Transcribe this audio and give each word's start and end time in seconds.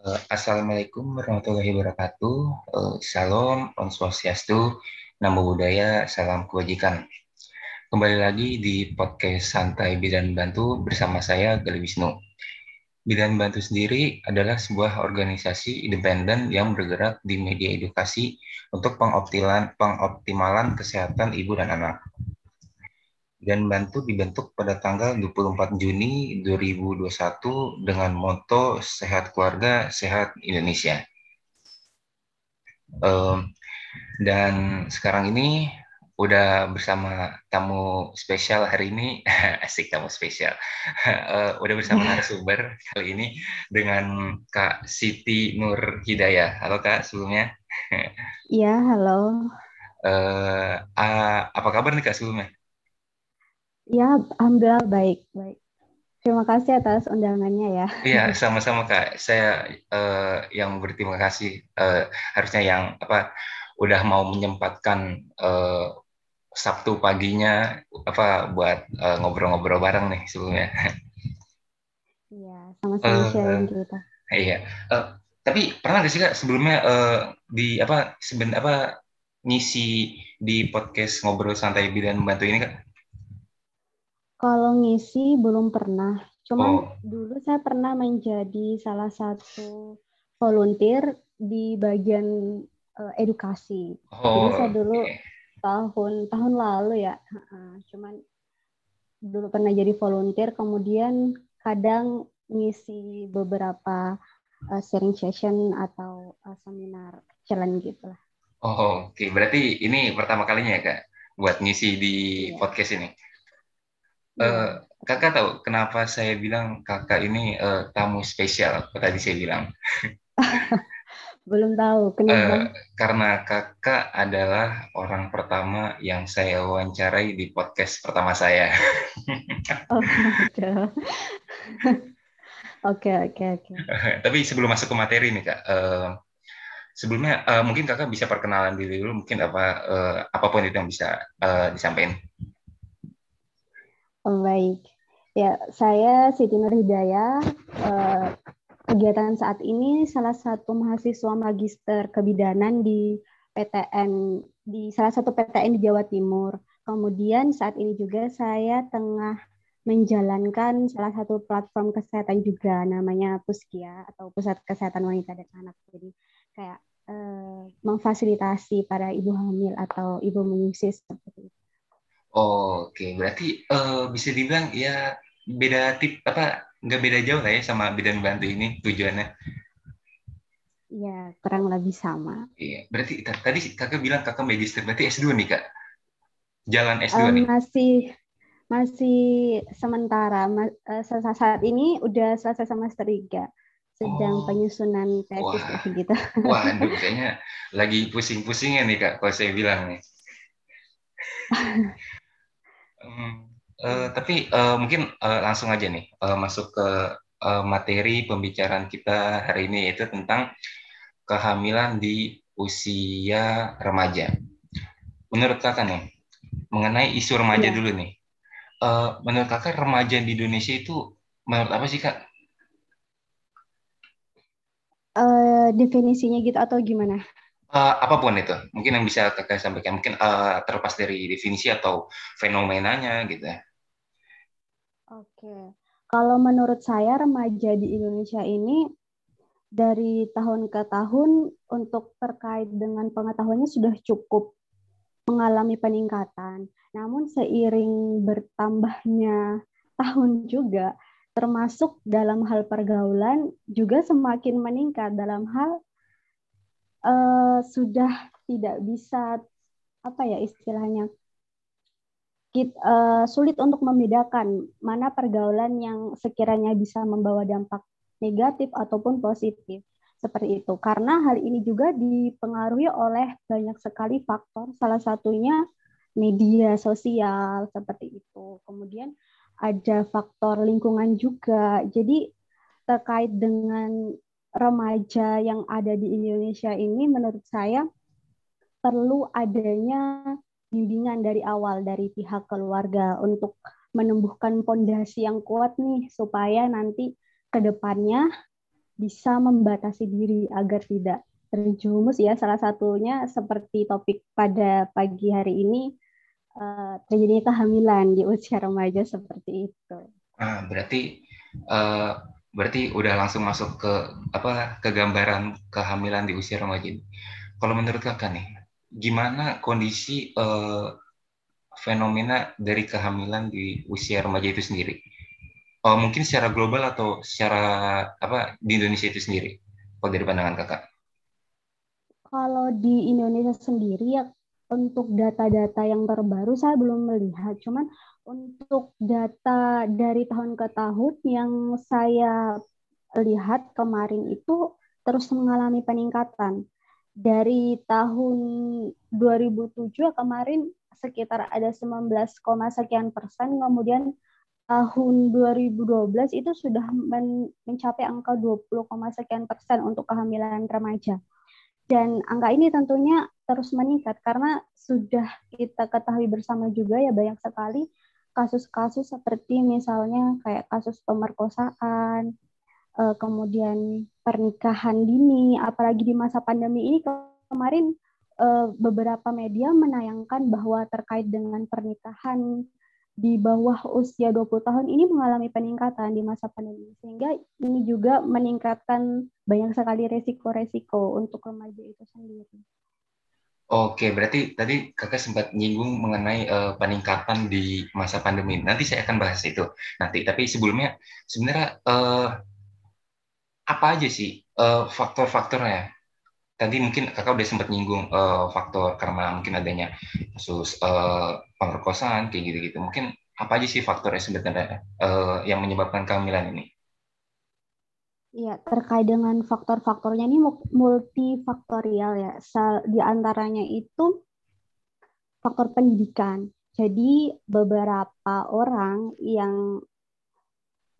Uh, 0.00 0.16
Assalamualaikum 0.32 1.12
warahmatullahi 1.12 1.76
wabarakatuh. 1.76 2.36
Uh, 2.72 2.96
Salam, 3.04 3.76
Om 3.76 3.92
Swastiastu, 3.92 4.80
Namo 5.20 5.44
Buddhaya, 5.44 6.08
Salam 6.08 6.48
Kebajikan. 6.48 7.04
Kembali 7.92 8.16
lagi 8.16 8.56
di 8.64 8.96
podcast 8.96 9.52
Santai 9.52 10.00
Bidan 10.00 10.32
Bantu 10.32 10.80
bersama 10.80 11.20
saya, 11.20 11.60
Gali 11.60 11.84
Wisnu. 11.84 12.16
Bidan 13.04 13.36
Bantu 13.36 13.60
sendiri 13.60 14.24
adalah 14.24 14.56
sebuah 14.56 15.04
organisasi 15.04 15.84
independen 15.84 16.48
yang 16.48 16.72
bergerak 16.72 17.20
di 17.20 17.36
media 17.36 17.68
edukasi 17.68 18.40
untuk 18.72 18.96
pengoptimalan 18.96 20.80
kesehatan 20.80 21.36
ibu 21.36 21.60
dan 21.60 21.76
anak 21.76 22.00
dan 23.40 23.64
Bantu 23.66 24.04
dibentuk 24.04 24.52
pada 24.52 24.76
tanggal 24.76 25.16
24 25.16 25.80
Juni 25.80 26.44
2021 26.44 27.08
dengan 27.88 28.12
moto 28.12 28.84
Sehat 28.84 29.32
Keluarga, 29.32 29.88
Sehat 29.88 30.36
Indonesia. 30.44 31.00
Um, 33.00 33.56
dan 34.20 34.84
sekarang 34.92 35.32
ini 35.32 35.72
udah 36.20 36.68
bersama 36.68 37.40
tamu 37.48 38.12
spesial 38.12 38.68
hari 38.68 38.92
ini, 38.92 39.24
asik 39.64 39.88
tamu 39.88 40.12
spesial, 40.12 40.52
uh, 41.08 41.56
udah 41.64 41.74
bersama 41.80 42.04
narasumber 42.12 42.76
kali 42.92 43.16
ini 43.16 43.26
dengan 43.72 44.36
Kak 44.52 44.84
Siti 44.84 45.56
Nur 45.56 46.04
Hidayah. 46.04 46.60
Halo 46.60 46.84
Kak, 46.84 47.08
sebelumnya. 47.08 47.56
Iya, 48.52 48.84
halo. 48.84 49.48
Uh, 50.04 50.76
uh, 50.92 51.40
apa 51.48 51.68
kabar 51.72 51.96
nih 51.96 52.04
Kak 52.04 52.20
sebelumnya? 52.20 52.52
Ya, 53.90 54.22
alhamdulillah 54.38 54.86
baik, 54.86 55.26
baik. 55.34 55.58
Terima 56.22 56.46
kasih 56.46 56.78
atas 56.78 57.10
undangannya 57.10 57.68
ya. 57.74 57.88
Iya, 58.06 58.22
sama-sama 58.38 58.86
Kak. 58.86 59.18
Saya 59.18 59.66
uh, 59.90 60.46
yang 60.54 60.78
berterima 60.78 61.18
kasih 61.18 61.66
uh, 61.74 62.06
harusnya 62.38 62.62
yang 62.62 62.82
apa 63.02 63.34
udah 63.80 64.00
mau 64.06 64.22
menyempatkan 64.30 65.26
uh, 65.42 65.98
Sabtu 66.50 67.02
paginya 67.02 67.78
apa 68.06 68.50
buat 68.50 68.90
ngobrol-ngobrol 69.22 69.78
uh, 69.78 69.82
bareng 69.82 70.06
nih 70.12 70.22
sebelumnya. 70.30 70.68
Iya, 72.30 72.78
sama-sama 72.78 73.10
uh, 73.10 73.30
sharing 73.34 73.66
kita. 73.66 73.98
Iya. 74.30 74.56
Uh, 74.86 75.18
tapi 75.42 75.74
pernah 75.82 76.04
nggak 76.04 76.12
sih 76.12 76.22
Kak 76.22 76.36
sebelumnya 76.38 76.76
uh, 76.84 77.18
di 77.50 77.82
apa 77.82 78.14
seben 78.22 78.54
apa 78.54 79.02
ngisi 79.42 80.20
di 80.38 80.68
podcast 80.68 81.24
ngobrol 81.24 81.56
santai 81.56 81.90
bidan 81.90 82.22
membantu 82.22 82.44
ini 82.46 82.62
Kak? 82.62 82.89
Kalau 84.40 84.72
ngisi 84.80 85.36
belum 85.36 85.68
pernah. 85.68 86.16
Cuman 86.48 86.70
oh. 86.80 86.96
dulu 87.04 87.36
saya 87.44 87.60
pernah 87.60 87.92
menjadi 87.92 88.80
salah 88.80 89.12
satu 89.12 90.00
volunteer 90.40 91.20
di 91.36 91.76
bagian 91.76 92.24
uh, 92.96 93.12
edukasi. 93.20 93.92
Oh, 94.08 94.48
Jadi 94.48 94.48
saya 94.56 94.70
dulu 94.72 94.96
okay. 95.04 95.20
tahun 95.60 96.12
tahun 96.32 96.52
lalu 96.56 97.04
ya. 97.04 97.20
cuman 97.92 98.16
dulu 99.20 99.52
pernah 99.52 99.70
jadi 99.76 99.92
volunteer, 99.92 100.56
kemudian 100.56 101.36
kadang 101.60 102.24
ngisi 102.48 103.28
beberapa 103.28 104.16
uh, 104.72 104.80
sharing 104.80 105.12
session 105.12 105.76
atau 105.76 106.34
uh, 106.48 106.56
seminar 106.64 107.20
challenge 107.44 107.84
gitu 107.84 108.08
lah. 108.08 108.20
Oh, 108.64 109.12
oke. 109.12 109.16
Okay. 109.16 109.28
Berarti 109.28 109.84
ini 109.84 110.16
pertama 110.16 110.48
kalinya 110.48 110.76
ya, 110.76 110.82
Kak, 110.84 111.00
buat 111.36 111.56
ngisi 111.60 112.00
di 112.00 112.14
yeah. 112.52 112.56
podcast 112.56 112.96
ini? 112.96 113.08
Uh, 114.40 114.80
kakak 115.04 115.36
tahu 115.36 115.48
kenapa 115.60 116.08
saya 116.08 116.32
bilang 116.40 116.80
kakak 116.80 117.20
ini 117.20 117.60
uh, 117.60 117.92
tamu 117.92 118.24
spesial? 118.24 118.88
Apa 118.88 118.96
tadi 118.96 119.20
saya 119.20 119.36
bilang? 119.36 119.68
Belum 121.50 121.72
tahu 121.76 122.14
kenapa. 122.16 122.54
Uh, 122.56 122.64
karena 122.96 123.30
kakak 123.44 124.12
adalah 124.12 124.88
orang 124.96 125.28
pertama 125.28 125.96
yang 126.00 126.24
saya 126.24 126.64
wawancarai 126.64 127.36
di 127.36 127.52
podcast 127.52 128.00
pertama 128.04 128.32
saya. 128.36 128.72
oh, 129.92 130.00
Oke 132.80 133.12
oke 133.12 133.60
oke. 133.60 133.72
Tapi 134.24 134.40
sebelum 134.40 134.72
masuk 134.72 134.88
ke 134.88 134.96
materi 134.96 135.28
nih 135.36 135.44
kak, 135.44 135.60
uh, 135.68 136.16
sebelumnya 136.96 137.44
uh, 137.44 137.60
mungkin 137.60 137.84
kakak 137.84 138.08
bisa 138.08 138.24
perkenalan 138.24 138.72
diri 138.72 138.96
dulu, 138.96 139.20
mungkin 139.20 139.36
apa 139.44 139.64
uh, 139.84 140.16
apa 140.32 140.46
pun 140.48 140.64
itu 140.64 140.80
yang 140.80 140.88
bisa 140.88 141.20
uh, 141.44 141.68
disampaikan. 141.76 142.16
Oh, 144.20 144.44
baik. 144.44 144.84
Ya, 145.32 145.56
saya 145.72 146.28
Siti 146.36 146.52
Nur 146.60 146.76
Hidayah. 146.76 147.40
Eh, 147.72 148.28
kegiatan 148.84 149.32
saat 149.40 149.64
ini 149.64 150.04
salah 150.04 150.36
satu 150.36 150.76
mahasiswa 150.76 151.32
magister 151.32 152.12
kebidanan 152.12 152.84
di 152.84 153.16
PTN 153.56 154.42
di 154.60 154.92
salah 154.92 155.08
satu 155.08 155.32
PTN 155.32 155.80
di 155.80 155.80
Jawa 155.88 156.04
Timur. 156.04 156.60
Kemudian 156.84 157.56
saat 157.56 157.80
ini 157.80 157.96
juga 157.96 158.28
saya 158.28 158.84
tengah 158.92 159.40
menjalankan 159.88 160.92
salah 160.92 161.16
satu 161.16 161.40
platform 161.48 161.96
kesehatan 161.96 162.44
juga 162.44 162.84
namanya 162.84 163.40
Puskia 163.48 164.04
atau 164.04 164.28
Pusat 164.36 164.60
Kesehatan 164.68 165.08
Wanita 165.08 165.32
dan 165.32 165.48
Anak. 165.64 165.76
Jadi 165.88 166.12
kayak 166.52 166.78
eh, 167.08 167.62
memfasilitasi 167.88 168.84
para 168.84 169.16
ibu 169.16 169.32
hamil 169.32 169.72
atau 169.80 170.20
ibu 170.20 170.44
menyusui 170.44 170.92
seperti 170.92 171.48
itu. 171.48 171.59
Oke, 172.30 173.18
berarti 173.18 173.66
uh, 173.66 174.06
bisa 174.10 174.30
dibilang 174.30 174.70
ya 174.70 175.18
beda 175.42 175.98
tip 175.98 176.22
apa 176.22 176.70
nggak 176.78 177.00
beda 177.02 177.18
jauh 177.26 177.42
lah 177.42 177.52
ya 177.58 177.60
sama 177.66 177.90
bidan 177.90 178.22
bantu 178.22 178.46
ini 178.46 178.78
tujuannya. 178.80 179.34
Iya, 180.90 181.38
kurang 181.38 181.70
lebih 181.70 181.94
sama. 181.94 182.50
Iya, 182.58 182.90
berarti 182.90 183.22
tadi 183.22 183.60
kakak 183.78 184.02
bilang 184.02 184.26
kakak 184.26 184.42
magister, 184.42 184.82
berarti 184.82 185.06
S2 185.06 185.34
nih 185.38 185.46
kak? 185.54 185.62
Jalan 186.66 186.98
S2 187.06 187.22
um, 187.22 187.30
nih? 187.30 187.44
Masih 187.46 187.94
masih 188.66 189.20
sementara. 189.74 190.50
Mas, 190.50 190.74
uh, 190.86 191.34
saat 191.34 191.62
ini 191.62 192.02
udah 192.02 192.38
selesai 192.38 192.66
semester 192.66 193.06
3 193.06 193.46
sedang 194.00 194.42
oh. 194.42 194.44
penyusunan 194.48 195.28
tesis 195.28 195.62
Wah. 195.62 195.82
gitu. 195.84 196.14
Waduh, 196.50 196.90
kayaknya 196.96 197.36
lagi 197.76 198.08
pusing-pusingnya 198.08 198.88
nih 198.88 198.96
kak, 198.96 199.12
kalau 199.20 199.34
saya 199.34 199.52
bilang 199.52 199.94
nih. 199.94 200.00
Hmm, 203.00 203.48
uh, 203.80 204.08
tapi 204.12 204.52
uh, 204.52 204.76
mungkin 204.76 205.08
uh, 205.24 205.40
langsung 205.40 205.72
aja 205.72 205.88
nih 205.88 206.12
uh, 206.20 206.36
masuk 206.36 206.68
ke 206.76 206.88
uh, 207.40 207.64
materi 207.64 208.28
pembicaraan 208.28 208.86
kita 208.92 209.48
hari 209.48 209.72
ini 209.72 209.88
itu 209.88 210.04
tentang 210.04 210.52
kehamilan 211.24 211.96
di 211.96 212.36
usia 212.60 213.76
remaja. 213.80 214.36
Menurut 215.32 215.62
kakak 215.62 215.86
nih, 215.88 216.02
mengenai 216.68 217.16
isu 217.16 217.40
remaja 217.40 217.70
ya. 217.70 217.74
dulu 217.74 217.90
nih, 217.96 218.10
uh, 218.84 219.22
menurut 219.24 219.48
kakak 219.48 219.80
remaja 219.80 220.20
di 220.20 220.36
Indonesia 220.36 220.76
itu 220.76 221.16
menurut 221.48 221.72
apa 221.72 221.86
sih 221.88 222.02
kak? 222.02 222.28
Uh, 225.16 225.72
definisinya 225.74 226.38
gitu 226.44 226.58
atau 226.60 226.78
gimana? 226.84 227.24
Uh, 227.70 227.94
apa 228.02 228.16
pun 228.18 228.34
itu. 228.36 228.54
Mungkin 228.74 229.00
yang 229.00 229.04
bisa 229.06 229.30
kakak 229.32 229.62
sampaikan. 229.62 229.98
Mungkin 229.98 230.18
uh, 230.18 230.62
terlepas 230.66 230.94
dari 230.98 231.30
definisi 231.30 231.70
atau 231.70 232.10
fenomenanya 232.38 233.24
gitu 233.30 233.46
ya. 233.46 233.58
Oke. 235.10 235.74
Kalau 236.10 236.36
menurut 236.42 236.82
saya 236.82 237.22
remaja 237.22 237.78
di 237.78 237.94
Indonesia 237.94 238.42
ini 238.42 238.86
dari 239.70 240.26
tahun 240.34 240.66
ke 240.66 240.90
tahun 240.90 241.54
untuk 241.70 242.18
terkait 242.18 242.66
dengan 242.66 243.06
pengetahuannya 243.14 243.70
sudah 243.70 243.94
cukup 244.02 244.58
mengalami 245.30 245.78
peningkatan. 245.78 246.66
Namun 246.90 247.30
seiring 247.30 248.26
bertambahnya 248.26 249.62
tahun 249.94 250.50
juga, 250.50 250.98
termasuk 251.38 252.02
dalam 252.02 252.42
hal 252.50 252.66
pergaulan 252.66 253.54
juga 253.70 254.02
semakin 254.02 254.58
meningkat. 254.58 255.14
Dalam 255.14 255.46
hal 255.54 255.78
uh, 257.04 257.60
sudah 257.64 258.30
tidak 258.48 258.76
bisa 258.82 259.38
apa 260.00 260.22
ya 260.24 260.38
istilahnya 260.40 261.12
kita, 262.50 262.74
uh, 262.82 263.22
eh, 263.22 263.24
sulit 263.30 263.54
untuk 263.62 263.78
membedakan 263.86 264.66
mana 264.82 265.14
pergaulan 265.14 265.78
yang 265.78 266.18
sekiranya 266.18 266.74
bisa 266.74 267.06
membawa 267.06 267.46
dampak 267.46 267.86
negatif 268.18 268.74
ataupun 268.74 269.22
positif 269.22 269.86
seperti 270.18 270.58
itu. 270.58 270.74
Karena 270.82 271.22
hal 271.30 271.38
ini 271.38 271.62
juga 271.62 271.94
dipengaruhi 271.94 272.90
oleh 272.90 273.38
banyak 273.46 273.78
sekali 273.78 274.20
faktor 274.26 274.74
salah 274.76 274.98
satunya 274.98 275.62
media 276.18 276.74
sosial 276.74 277.70
seperti 277.70 278.18
itu. 278.18 278.58
Kemudian 278.66 279.14
ada 279.62 280.02
faktor 280.10 280.66
lingkungan 280.66 281.14
juga. 281.16 281.86
Jadi 281.86 282.34
terkait 282.82 283.30
dengan 283.30 284.10
remaja 284.50 285.38
yang 285.38 285.62
ada 285.70 285.94
di 285.94 286.10
Indonesia 286.10 286.74
ini 286.74 287.06
menurut 287.06 287.42
saya 287.46 287.86
perlu 288.80 289.28
adanya 289.30 290.34
bimbingan 290.70 291.22
dari 291.22 291.42
awal 291.44 291.82
dari 291.82 292.10
pihak 292.10 292.46
keluarga 292.50 293.18
untuk 293.22 293.58
menumbuhkan 293.90 294.62
pondasi 294.62 295.26
yang 295.26 295.42
kuat 295.42 295.74
nih 295.76 296.06
supaya 296.10 296.70
nanti 296.70 297.14
ke 297.50 297.58
depannya 297.58 298.30
bisa 298.94 299.42
membatasi 299.42 300.06
diri 300.06 300.46
agar 300.54 300.86
tidak 300.86 301.26
terjerumus 301.50 302.22
ya 302.22 302.38
salah 302.38 302.58
satunya 302.62 303.26
seperti 303.26 303.90
topik 303.90 304.22
pada 304.38 304.86
pagi 304.94 305.34
hari 305.34 305.66
ini 305.66 305.90
uh, 306.54 307.02
terjadinya 307.10 307.50
kehamilan 307.50 308.14
di 308.14 308.22
usia 308.22 308.62
remaja 308.62 309.02
seperti 309.02 309.66
itu. 309.66 309.98
Ah, 310.38 310.62
berarti 310.70 311.26
uh, 311.66 312.22
berarti 312.50 312.90
udah 312.90 313.14
langsung 313.14 313.46
masuk 313.46 313.78
ke 313.78 313.92
apa 314.34 314.82
ke 314.82 314.90
gambaran 314.90 315.54
kehamilan 315.70 316.26
di 316.26 316.34
usia 316.34 316.58
remaja. 316.58 316.90
Kalau 317.60 317.74
menurut 317.78 318.02
kakak 318.02 318.34
nih, 318.34 318.46
gimana 318.90 319.62
kondisi 319.62 320.34
uh, 320.34 320.96
fenomena 321.78 322.50
dari 322.58 322.84
kehamilan 322.84 323.48
di 323.48 323.86
usia 323.86 324.20
remaja 324.24 324.50
itu 324.50 324.62
sendiri? 324.64 324.98
Oh, 325.80 325.96
mungkin 325.96 326.26
secara 326.28 326.52
global 326.52 326.92
atau 326.92 327.24
secara 327.24 327.62
apa 328.20 328.60
di 328.60 328.76
Indonesia 328.76 329.08
itu 329.08 329.22
sendiri? 329.22 329.56
Kalau 329.96 330.10
dari 330.12 330.24
pandangan 330.26 330.56
kakak? 330.60 330.82
Kalau 332.30 332.68
di 332.74 333.10
Indonesia 333.10 333.56
sendiri 333.56 334.06
ya 334.20 334.24
untuk 334.70 335.10
data-data 335.10 335.82
yang 335.82 336.06
terbaru 336.06 336.54
saya 336.54 336.78
belum 336.78 337.10
melihat, 337.10 337.58
cuman 337.58 337.90
untuk 338.22 338.94
data 339.02 339.90
dari 339.90 340.24
tahun 340.30 340.54
ke 340.54 340.66
tahun 340.70 341.14
yang 341.26 341.74
saya 341.82 342.54
lihat 343.18 343.74
kemarin 343.74 344.30
itu 344.30 344.78
terus 345.02 345.26
mengalami 345.34 345.82
peningkatan. 345.82 346.70
Dari 347.10 347.82
tahun 347.90 348.38
2007 349.10 349.90
kemarin 350.14 350.70
sekitar 350.94 351.50
ada 351.50 351.74
19, 351.74 352.06
sekian 352.70 353.10
persen, 353.10 353.58
kemudian 353.58 354.14
tahun 354.70 355.34
2012 355.34 356.30
itu 356.30 356.54
sudah 356.54 356.86
mencapai 357.66 358.06
angka 358.06 358.38
20, 358.38 358.86
sekian 359.10 359.50
persen 359.50 359.82
untuk 359.82 360.06
kehamilan 360.06 360.70
remaja. 360.70 361.18
Dan 361.90 362.22
angka 362.30 362.54
ini 362.54 362.70
tentunya 362.70 363.26
terus 363.50 363.74
meningkat 363.74 364.22
karena 364.22 364.62
sudah 364.78 365.26
kita 365.50 365.90
ketahui 365.90 366.30
bersama 366.30 366.70
juga 366.70 367.02
ya 367.02 367.10
banyak 367.10 367.34
sekali 367.42 367.90
kasus-kasus 368.30 369.10
seperti 369.10 369.58
misalnya 369.58 370.38
kayak 370.46 370.70
kasus 370.70 371.02
pemerkosaan, 371.02 372.38
eh, 372.94 373.14
kemudian 373.18 374.06
pernikahan 374.22 375.02
dini, 375.02 375.58
apalagi 375.58 376.06
di 376.06 376.14
masa 376.14 376.38
pandemi 376.38 376.94
ini 376.94 376.98
kemarin 377.50 377.90
eh, 378.40 378.66
beberapa 378.78 379.34
media 379.34 379.74
menayangkan 379.74 380.48
bahwa 380.48 380.86
terkait 380.88 381.26
dengan 381.28 381.66
pernikahan 381.66 382.64
di 383.20 383.36
bawah 383.36 383.84
usia 383.92 384.32
20 384.32 384.48
tahun 384.64 384.86
ini 384.88 385.04
mengalami 385.04 385.52
peningkatan 385.52 386.16
di 386.16 386.24
masa 386.24 386.48
pandemi 386.48 386.96
sehingga 387.04 387.36
ini 387.60 387.84
juga 387.84 388.24
meningkatkan 388.24 389.28
banyak 389.44 389.76
sekali 389.76 390.08
resiko-resiko 390.08 391.20
untuk 391.20 391.44
remaja 391.44 391.84
itu 391.84 392.04
sendiri. 392.08 392.58
Oke, 393.70 394.10
berarti 394.10 394.58
tadi 394.58 394.90
kakak 394.90 395.20
sempat 395.22 395.46
nyinggung 395.54 396.02
mengenai 396.02 396.50
uh, 396.50 396.72
peningkatan 396.74 397.46
di 397.46 397.86
masa 397.94 398.18
pandemi. 398.18 398.58
Nanti 398.58 398.82
saya 398.82 399.06
akan 399.06 399.22
bahas 399.22 399.38
itu 399.46 399.62
nanti. 400.02 400.26
Tapi 400.26 400.42
sebelumnya 400.50 400.98
sebenarnya 401.22 401.78
uh, 401.86 402.34
apa 403.70 403.86
aja 403.94 404.10
sih 404.10 404.42
uh, 404.58 404.90
faktor-faktornya? 404.90 405.99
Tadi 406.60 406.76
mungkin 406.76 407.08
kakak 407.08 407.40
udah 407.40 407.48
sempat 407.48 407.72
nyinggung 407.72 408.12
uh, 408.12 408.52
faktor 408.52 409.00
karena 409.00 409.32
mungkin 409.32 409.56
adanya 409.56 409.96
kasus 410.36 410.76
uh, 410.84 411.40
pemerkosaan 411.56 412.28
kayak 412.28 412.52
gitu-gitu. 412.52 412.84
Mungkin 412.84 413.16
apa 413.40 413.56
aja 413.56 413.64
sih 413.64 413.80
faktornya 413.80 414.20
sebenarnya 414.20 414.84
uh, 415.00 415.40
yang 415.48 415.64
menyebabkan 415.64 416.04
kehamilan 416.04 416.52
ini? 416.52 416.68
Iya, 418.36 418.60
terkait 418.60 419.08
dengan 419.08 419.40
faktor-faktornya 419.40 420.28
ini 420.28 420.36
multifaktorial 420.70 422.12
ya. 422.20 422.32
Di 422.84 423.00
antaranya 423.00 423.64
itu 423.64 424.20
faktor 425.40 425.72
pendidikan. 425.72 426.44
Jadi 426.76 427.32
beberapa 427.48 428.46
orang 428.52 429.16
yang 429.18 429.80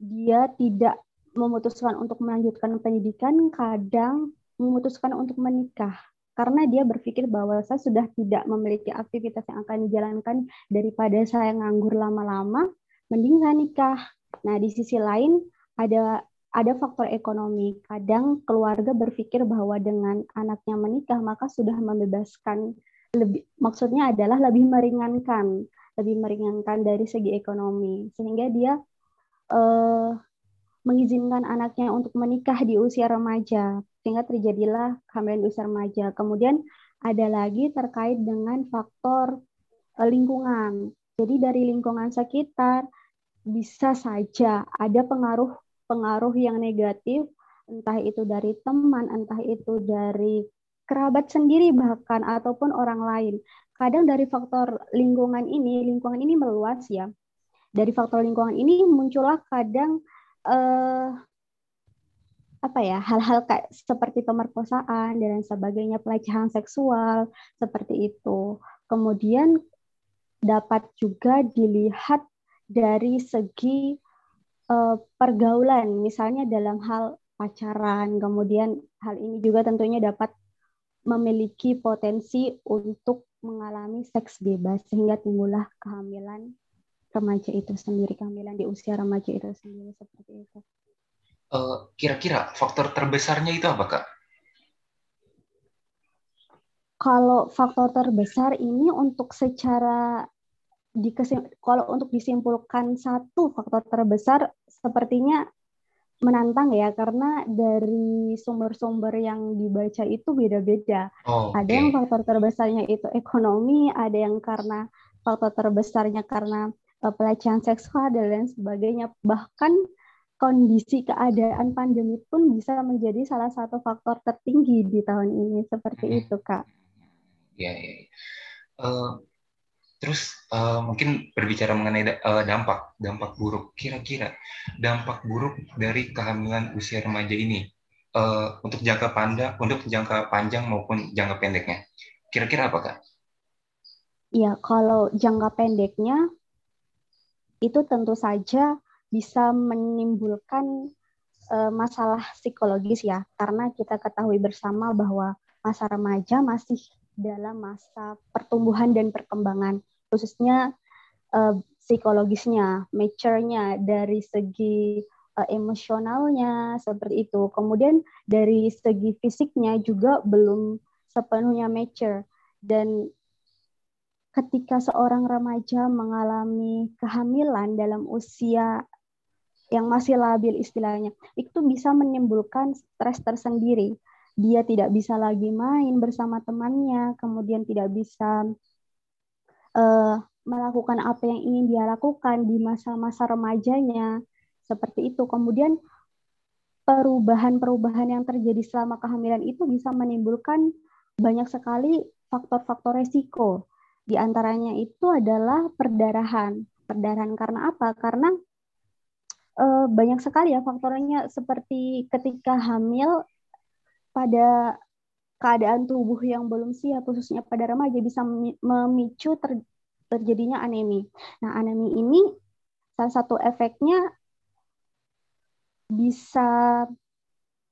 dia 0.01 0.49
tidak 0.57 1.05
memutuskan 1.37 2.01
untuk 2.01 2.19
melanjutkan 2.25 2.81
pendidikan 2.81 3.53
kadang 3.53 4.35
memutuskan 4.61 5.17
untuk 5.17 5.41
menikah 5.41 5.97
karena 6.41 6.65
dia 6.65 6.89
berpikir 6.89 7.29
bahwa 7.29 7.61
saya 7.61 7.77
sudah 7.77 8.09
tidak 8.17 8.49
memiliki 8.49 8.89
aktivitas 8.89 9.45
yang 9.51 9.61
akan 9.67 9.79
dijalankan 9.85 10.37
daripada 10.73 11.21
saya 11.29 11.53
nganggur 11.53 11.93
lama-lama, 11.93 12.71
mending 13.12 13.45
saya 13.45 13.55
nikah. 13.61 13.99
Nah, 14.49 14.57
di 14.57 14.73
sisi 14.73 14.97
lain 14.97 15.37
ada 15.77 16.25
ada 16.57 16.73
faktor 16.81 17.12
ekonomi. 17.12 17.77
Kadang 17.85 18.41
keluarga 18.49 18.97
berpikir 18.97 19.45
bahwa 19.45 19.77
dengan 19.77 20.25
anaknya 20.33 20.81
menikah 20.81 21.21
maka 21.21 21.45
sudah 21.51 21.77
membebaskan 21.77 22.73
lebih 23.12 23.45
maksudnya 23.61 24.09
adalah 24.09 24.41
lebih 24.41 24.65
meringankan, 24.65 25.67
lebih 26.01 26.17
meringankan 26.25 26.87
dari 26.87 27.05
segi 27.05 27.37
ekonomi 27.37 28.09
sehingga 28.17 28.49
dia 28.49 28.81
eh, 29.53 30.11
mengizinkan 30.82 31.44
anaknya 31.44 31.93
untuk 31.93 32.17
menikah 32.17 32.56
di 32.65 32.81
usia 32.81 33.06
remaja 33.06 33.85
sehingga 34.00 34.25
terjadilah 34.25 34.97
kehamilan 35.12 35.44
di 35.44 35.47
usia 35.53 35.65
remaja. 35.69 36.05
Kemudian 36.17 36.65
ada 37.05 37.27
lagi 37.29 37.69
terkait 37.73 38.17
dengan 38.21 38.65
faktor 38.69 39.41
eh, 40.00 40.09
lingkungan. 40.09 40.93
Jadi 41.21 41.35
dari 41.37 41.62
lingkungan 41.69 42.09
sekitar 42.09 42.88
bisa 43.44 43.93
saja 43.97 44.65
ada 44.77 45.00
pengaruh 45.05 45.53
pengaruh 45.91 46.32
yang 46.38 46.62
negatif, 46.62 47.26
entah 47.67 47.99
itu 47.99 48.23
dari 48.23 48.55
teman, 48.62 49.11
entah 49.11 49.43
itu 49.43 49.83
dari 49.83 50.47
kerabat 50.87 51.29
sendiri 51.29 51.75
bahkan 51.75 52.23
ataupun 52.23 52.71
orang 52.71 53.03
lain. 53.03 53.35
Kadang 53.75 54.06
dari 54.06 54.29
faktor 54.31 54.76
lingkungan 54.94 55.50
ini, 55.50 55.83
lingkungan 55.88 56.21
ini 56.21 56.38
meluas 56.38 56.87
ya. 56.87 57.11
Dari 57.71 57.91
faktor 57.91 58.23
lingkungan 58.23 58.55
ini 58.55 58.87
muncullah 58.87 59.43
kadang 59.50 60.03
eh, 60.46 61.08
apa 62.60 62.81
ya 62.84 63.00
hal-hal 63.00 63.48
kayak 63.48 63.72
seperti 63.72 64.20
pemerkosaan 64.20 65.16
dan 65.16 65.40
sebagainya 65.40 65.96
pelecehan 65.96 66.52
seksual 66.52 67.32
seperti 67.56 68.12
itu. 68.12 68.60
Kemudian 68.84 69.56
dapat 70.44 70.84
juga 71.00 71.40
dilihat 71.40 72.20
dari 72.69 73.16
segi 73.16 73.96
uh, 74.69 74.96
pergaulan 75.16 76.04
misalnya 76.04 76.44
dalam 76.44 76.84
hal 76.84 77.16
pacaran. 77.40 78.20
Kemudian 78.20 78.76
hal 79.00 79.16
ini 79.16 79.40
juga 79.40 79.64
tentunya 79.64 79.97
dapat 79.97 80.28
memiliki 81.09 81.80
potensi 81.80 82.52
untuk 82.68 83.25
mengalami 83.40 84.04
seks 84.04 84.37
bebas 84.44 84.85
sehingga 84.92 85.16
timbullah 85.16 85.64
kehamilan 85.80 86.60
remaja 87.11 87.50
itu 87.50 87.75
sendiri 87.75 88.14
kehamilan 88.14 88.55
di 88.55 88.64
usia 88.67 88.95
remaja 88.95 89.31
itu 89.35 89.50
sendiri 89.55 89.90
seperti 89.99 90.47
itu 90.47 90.59
Eh, 91.50 91.79
kira-kira 91.99 92.55
faktor 92.55 92.95
terbesarnya 92.95 93.50
itu 93.50 93.67
apa 93.67 93.85
kak? 93.90 94.05
Kalau 96.95 97.50
faktor 97.50 97.90
terbesar 97.90 98.55
ini 98.55 98.87
untuk 98.87 99.35
secara 99.35 100.23
dikesim, 100.95 101.50
kalau 101.59 101.90
untuk 101.90 102.14
disimpulkan 102.14 102.95
satu 102.95 103.50
faktor 103.50 103.83
terbesar 103.83 104.47
sepertinya 104.71 105.43
menantang 106.23 106.71
ya 106.71 106.95
karena 106.95 107.43
dari 107.50 108.37
sumber-sumber 108.38 109.19
yang 109.19 109.59
dibaca 109.59 110.07
itu 110.07 110.31
beda-beda. 110.31 111.11
Oh, 111.26 111.50
okay. 111.50 111.67
Ada 111.67 111.73
yang 111.73 111.88
faktor 111.90 112.21
terbesarnya 112.23 112.87
itu 112.87 113.11
ekonomi, 113.11 113.90
ada 113.90 114.14
yang 114.14 114.38
karena 114.38 114.87
faktor 115.26 115.50
terbesarnya 115.50 116.23
karena 116.23 116.71
uh, 116.71 116.89
pelecehan 117.00 117.64
seksual 117.64 118.12
dan 118.12 118.28
lain 118.28 118.49
sebagainya. 118.52 119.09
Bahkan 119.25 119.73
kondisi 120.40 121.04
keadaan 121.04 121.76
pandemi 121.76 122.16
pun 122.28 122.52
bisa 122.57 122.76
menjadi 122.80 123.28
salah 123.28 123.52
satu 123.52 123.80
faktor 123.85 124.25
tertinggi 124.25 124.88
di 124.88 125.00
tahun 125.04 125.28
ini 125.28 125.61
seperti 125.69 126.07
hmm. 126.09 126.19
itu 126.25 126.37
kak. 126.40 126.64
Ya, 127.61 127.76
ya. 127.76 128.09
Uh, 128.80 129.21
terus 130.00 130.33
uh, 130.49 130.80
mungkin 130.80 131.28
berbicara 131.37 131.76
mengenai 131.76 132.25
uh, 132.25 132.40
dampak 132.49 132.97
dampak 132.97 133.37
buruk 133.37 133.76
kira-kira 133.76 134.33
dampak 134.80 135.21
buruk 135.28 135.61
dari 135.76 136.16
kehamilan 136.16 136.73
usia 136.73 137.04
remaja 137.04 137.37
ini 137.37 137.69
uh, 138.16 138.64
untuk 138.64 138.80
jangka 138.80 139.12
panjang 139.12 139.61
untuk 139.61 139.85
jangka 139.85 140.33
panjang 140.33 140.64
maupun 140.64 141.12
jangka 141.12 141.37
pendeknya 141.37 141.85
kira-kira 142.33 142.73
apa 142.73 142.78
kak? 142.80 142.97
Ya 144.33 144.57
kalau 144.64 145.12
jangka 145.12 145.52
pendeknya 145.59 146.33
itu 147.61 147.85
tentu 147.85 148.17
saja 148.17 148.76
bisa 149.12 149.52
menimbulkan 149.52 150.88
uh, 151.52 151.71
masalah 151.73 152.25
psikologis 152.37 153.05
ya 153.05 153.25
karena 153.37 153.71
kita 153.76 154.00
ketahui 154.00 154.40
bersama 154.40 154.97
bahwa 154.97 155.37
masa 155.61 155.87
remaja 155.87 156.40
masih 156.40 156.81
dalam 157.14 157.61
masa 157.61 158.17
pertumbuhan 158.33 158.97
dan 158.97 159.12
perkembangan 159.12 159.85
khususnya 160.09 160.73
uh, 161.37 161.55
psikologisnya, 161.90 162.87
mature-nya 162.95 163.75
dari 163.83 164.23
segi 164.23 165.02
uh, 165.35 165.49
emosionalnya 165.50 166.79
seperti 166.79 167.26
itu. 167.26 167.50
Kemudian 167.50 168.07
dari 168.31 168.71
segi 168.71 169.11
fisiknya 169.19 169.83
juga 169.83 170.23
belum 170.23 170.79
sepenuhnya 171.11 171.67
mature 171.67 172.23
dan 172.62 173.11
ketika 174.30 174.78
seorang 174.78 175.26
remaja 175.26 175.90
mengalami 175.90 176.90
kehamilan 177.02 177.75
dalam 177.75 178.06
usia 178.06 178.87
yang 179.70 179.87
masih 179.87 180.18
labil 180.18 180.58
istilahnya, 180.58 181.14
itu 181.38 181.58
bisa 181.62 181.94
menimbulkan 181.94 182.75
stres 182.75 183.22
tersendiri. 183.22 183.94
Dia 184.38 184.62
tidak 184.66 184.90
bisa 184.94 185.18
lagi 185.18 185.50
main 185.50 185.99
bersama 185.99 186.42
temannya, 186.42 187.14
kemudian 187.18 187.66
tidak 187.66 187.90
bisa 187.90 188.46
uh, 189.75 190.16
melakukan 190.46 190.99
apa 191.02 191.22
yang 191.26 191.40
ingin 191.42 191.64
dia 191.70 191.84
lakukan 191.87 192.46
di 192.46 192.58
masa-masa 192.58 193.26
remajanya, 193.30 194.22
seperti 194.66 195.14
itu. 195.14 195.26
Kemudian 195.26 195.78
perubahan-perubahan 196.87 198.10
yang 198.10 198.22
terjadi 198.26 198.62
selama 198.66 198.99
kehamilan 198.99 199.42
itu 199.46 199.66
bisa 199.66 199.94
menimbulkan 199.94 200.75
banyak 201.18 201.46
sekali 201.46 202.02
faktor-faktor 202.30 202.99
resiko. 202.99 203.70
Di 204.11 204.19
antaranya 204.19 204.75
itu 204.75 205.07
adalah 205.07 205.71
perdarahan. 205.79 206.67
Perdarahan 206.90 207.38
karena 207.38 207.71
apa? 207.71 207.95
Karena 207.95 208.35
e, 209.55 209.67
banyak 209.87 210.19
sekali 210.19 210.50
ya 210.50 210.67
faktornya 210.67 211.31
seperti 211.31 212.11
ketika 212.11 212.59
hamil 212.59 213.23
pada 214.11 214.75
keadaan 215.38 215.87
tubuh 215.87 216.19
yang 216.26 216.50
belum 216.50 216.75
siap 216.75 217.07
khususnya 217.07 217.47
pada 217.47 217.71
remaja 217.71 218.02
bisa 218.02 218.26
memicu 218.61 219.38
ter, 219.38 219.62
terjadinya 220.11 220.59
anemi. 220.59 221.07
Nah, 221.47 221.55
anemi 221.55 221.95
ini 221.95 222.21
salah 222.99 223.14
satu 223.14 223.38
efeknya 223.38 224.11
bisa 225.87 226.85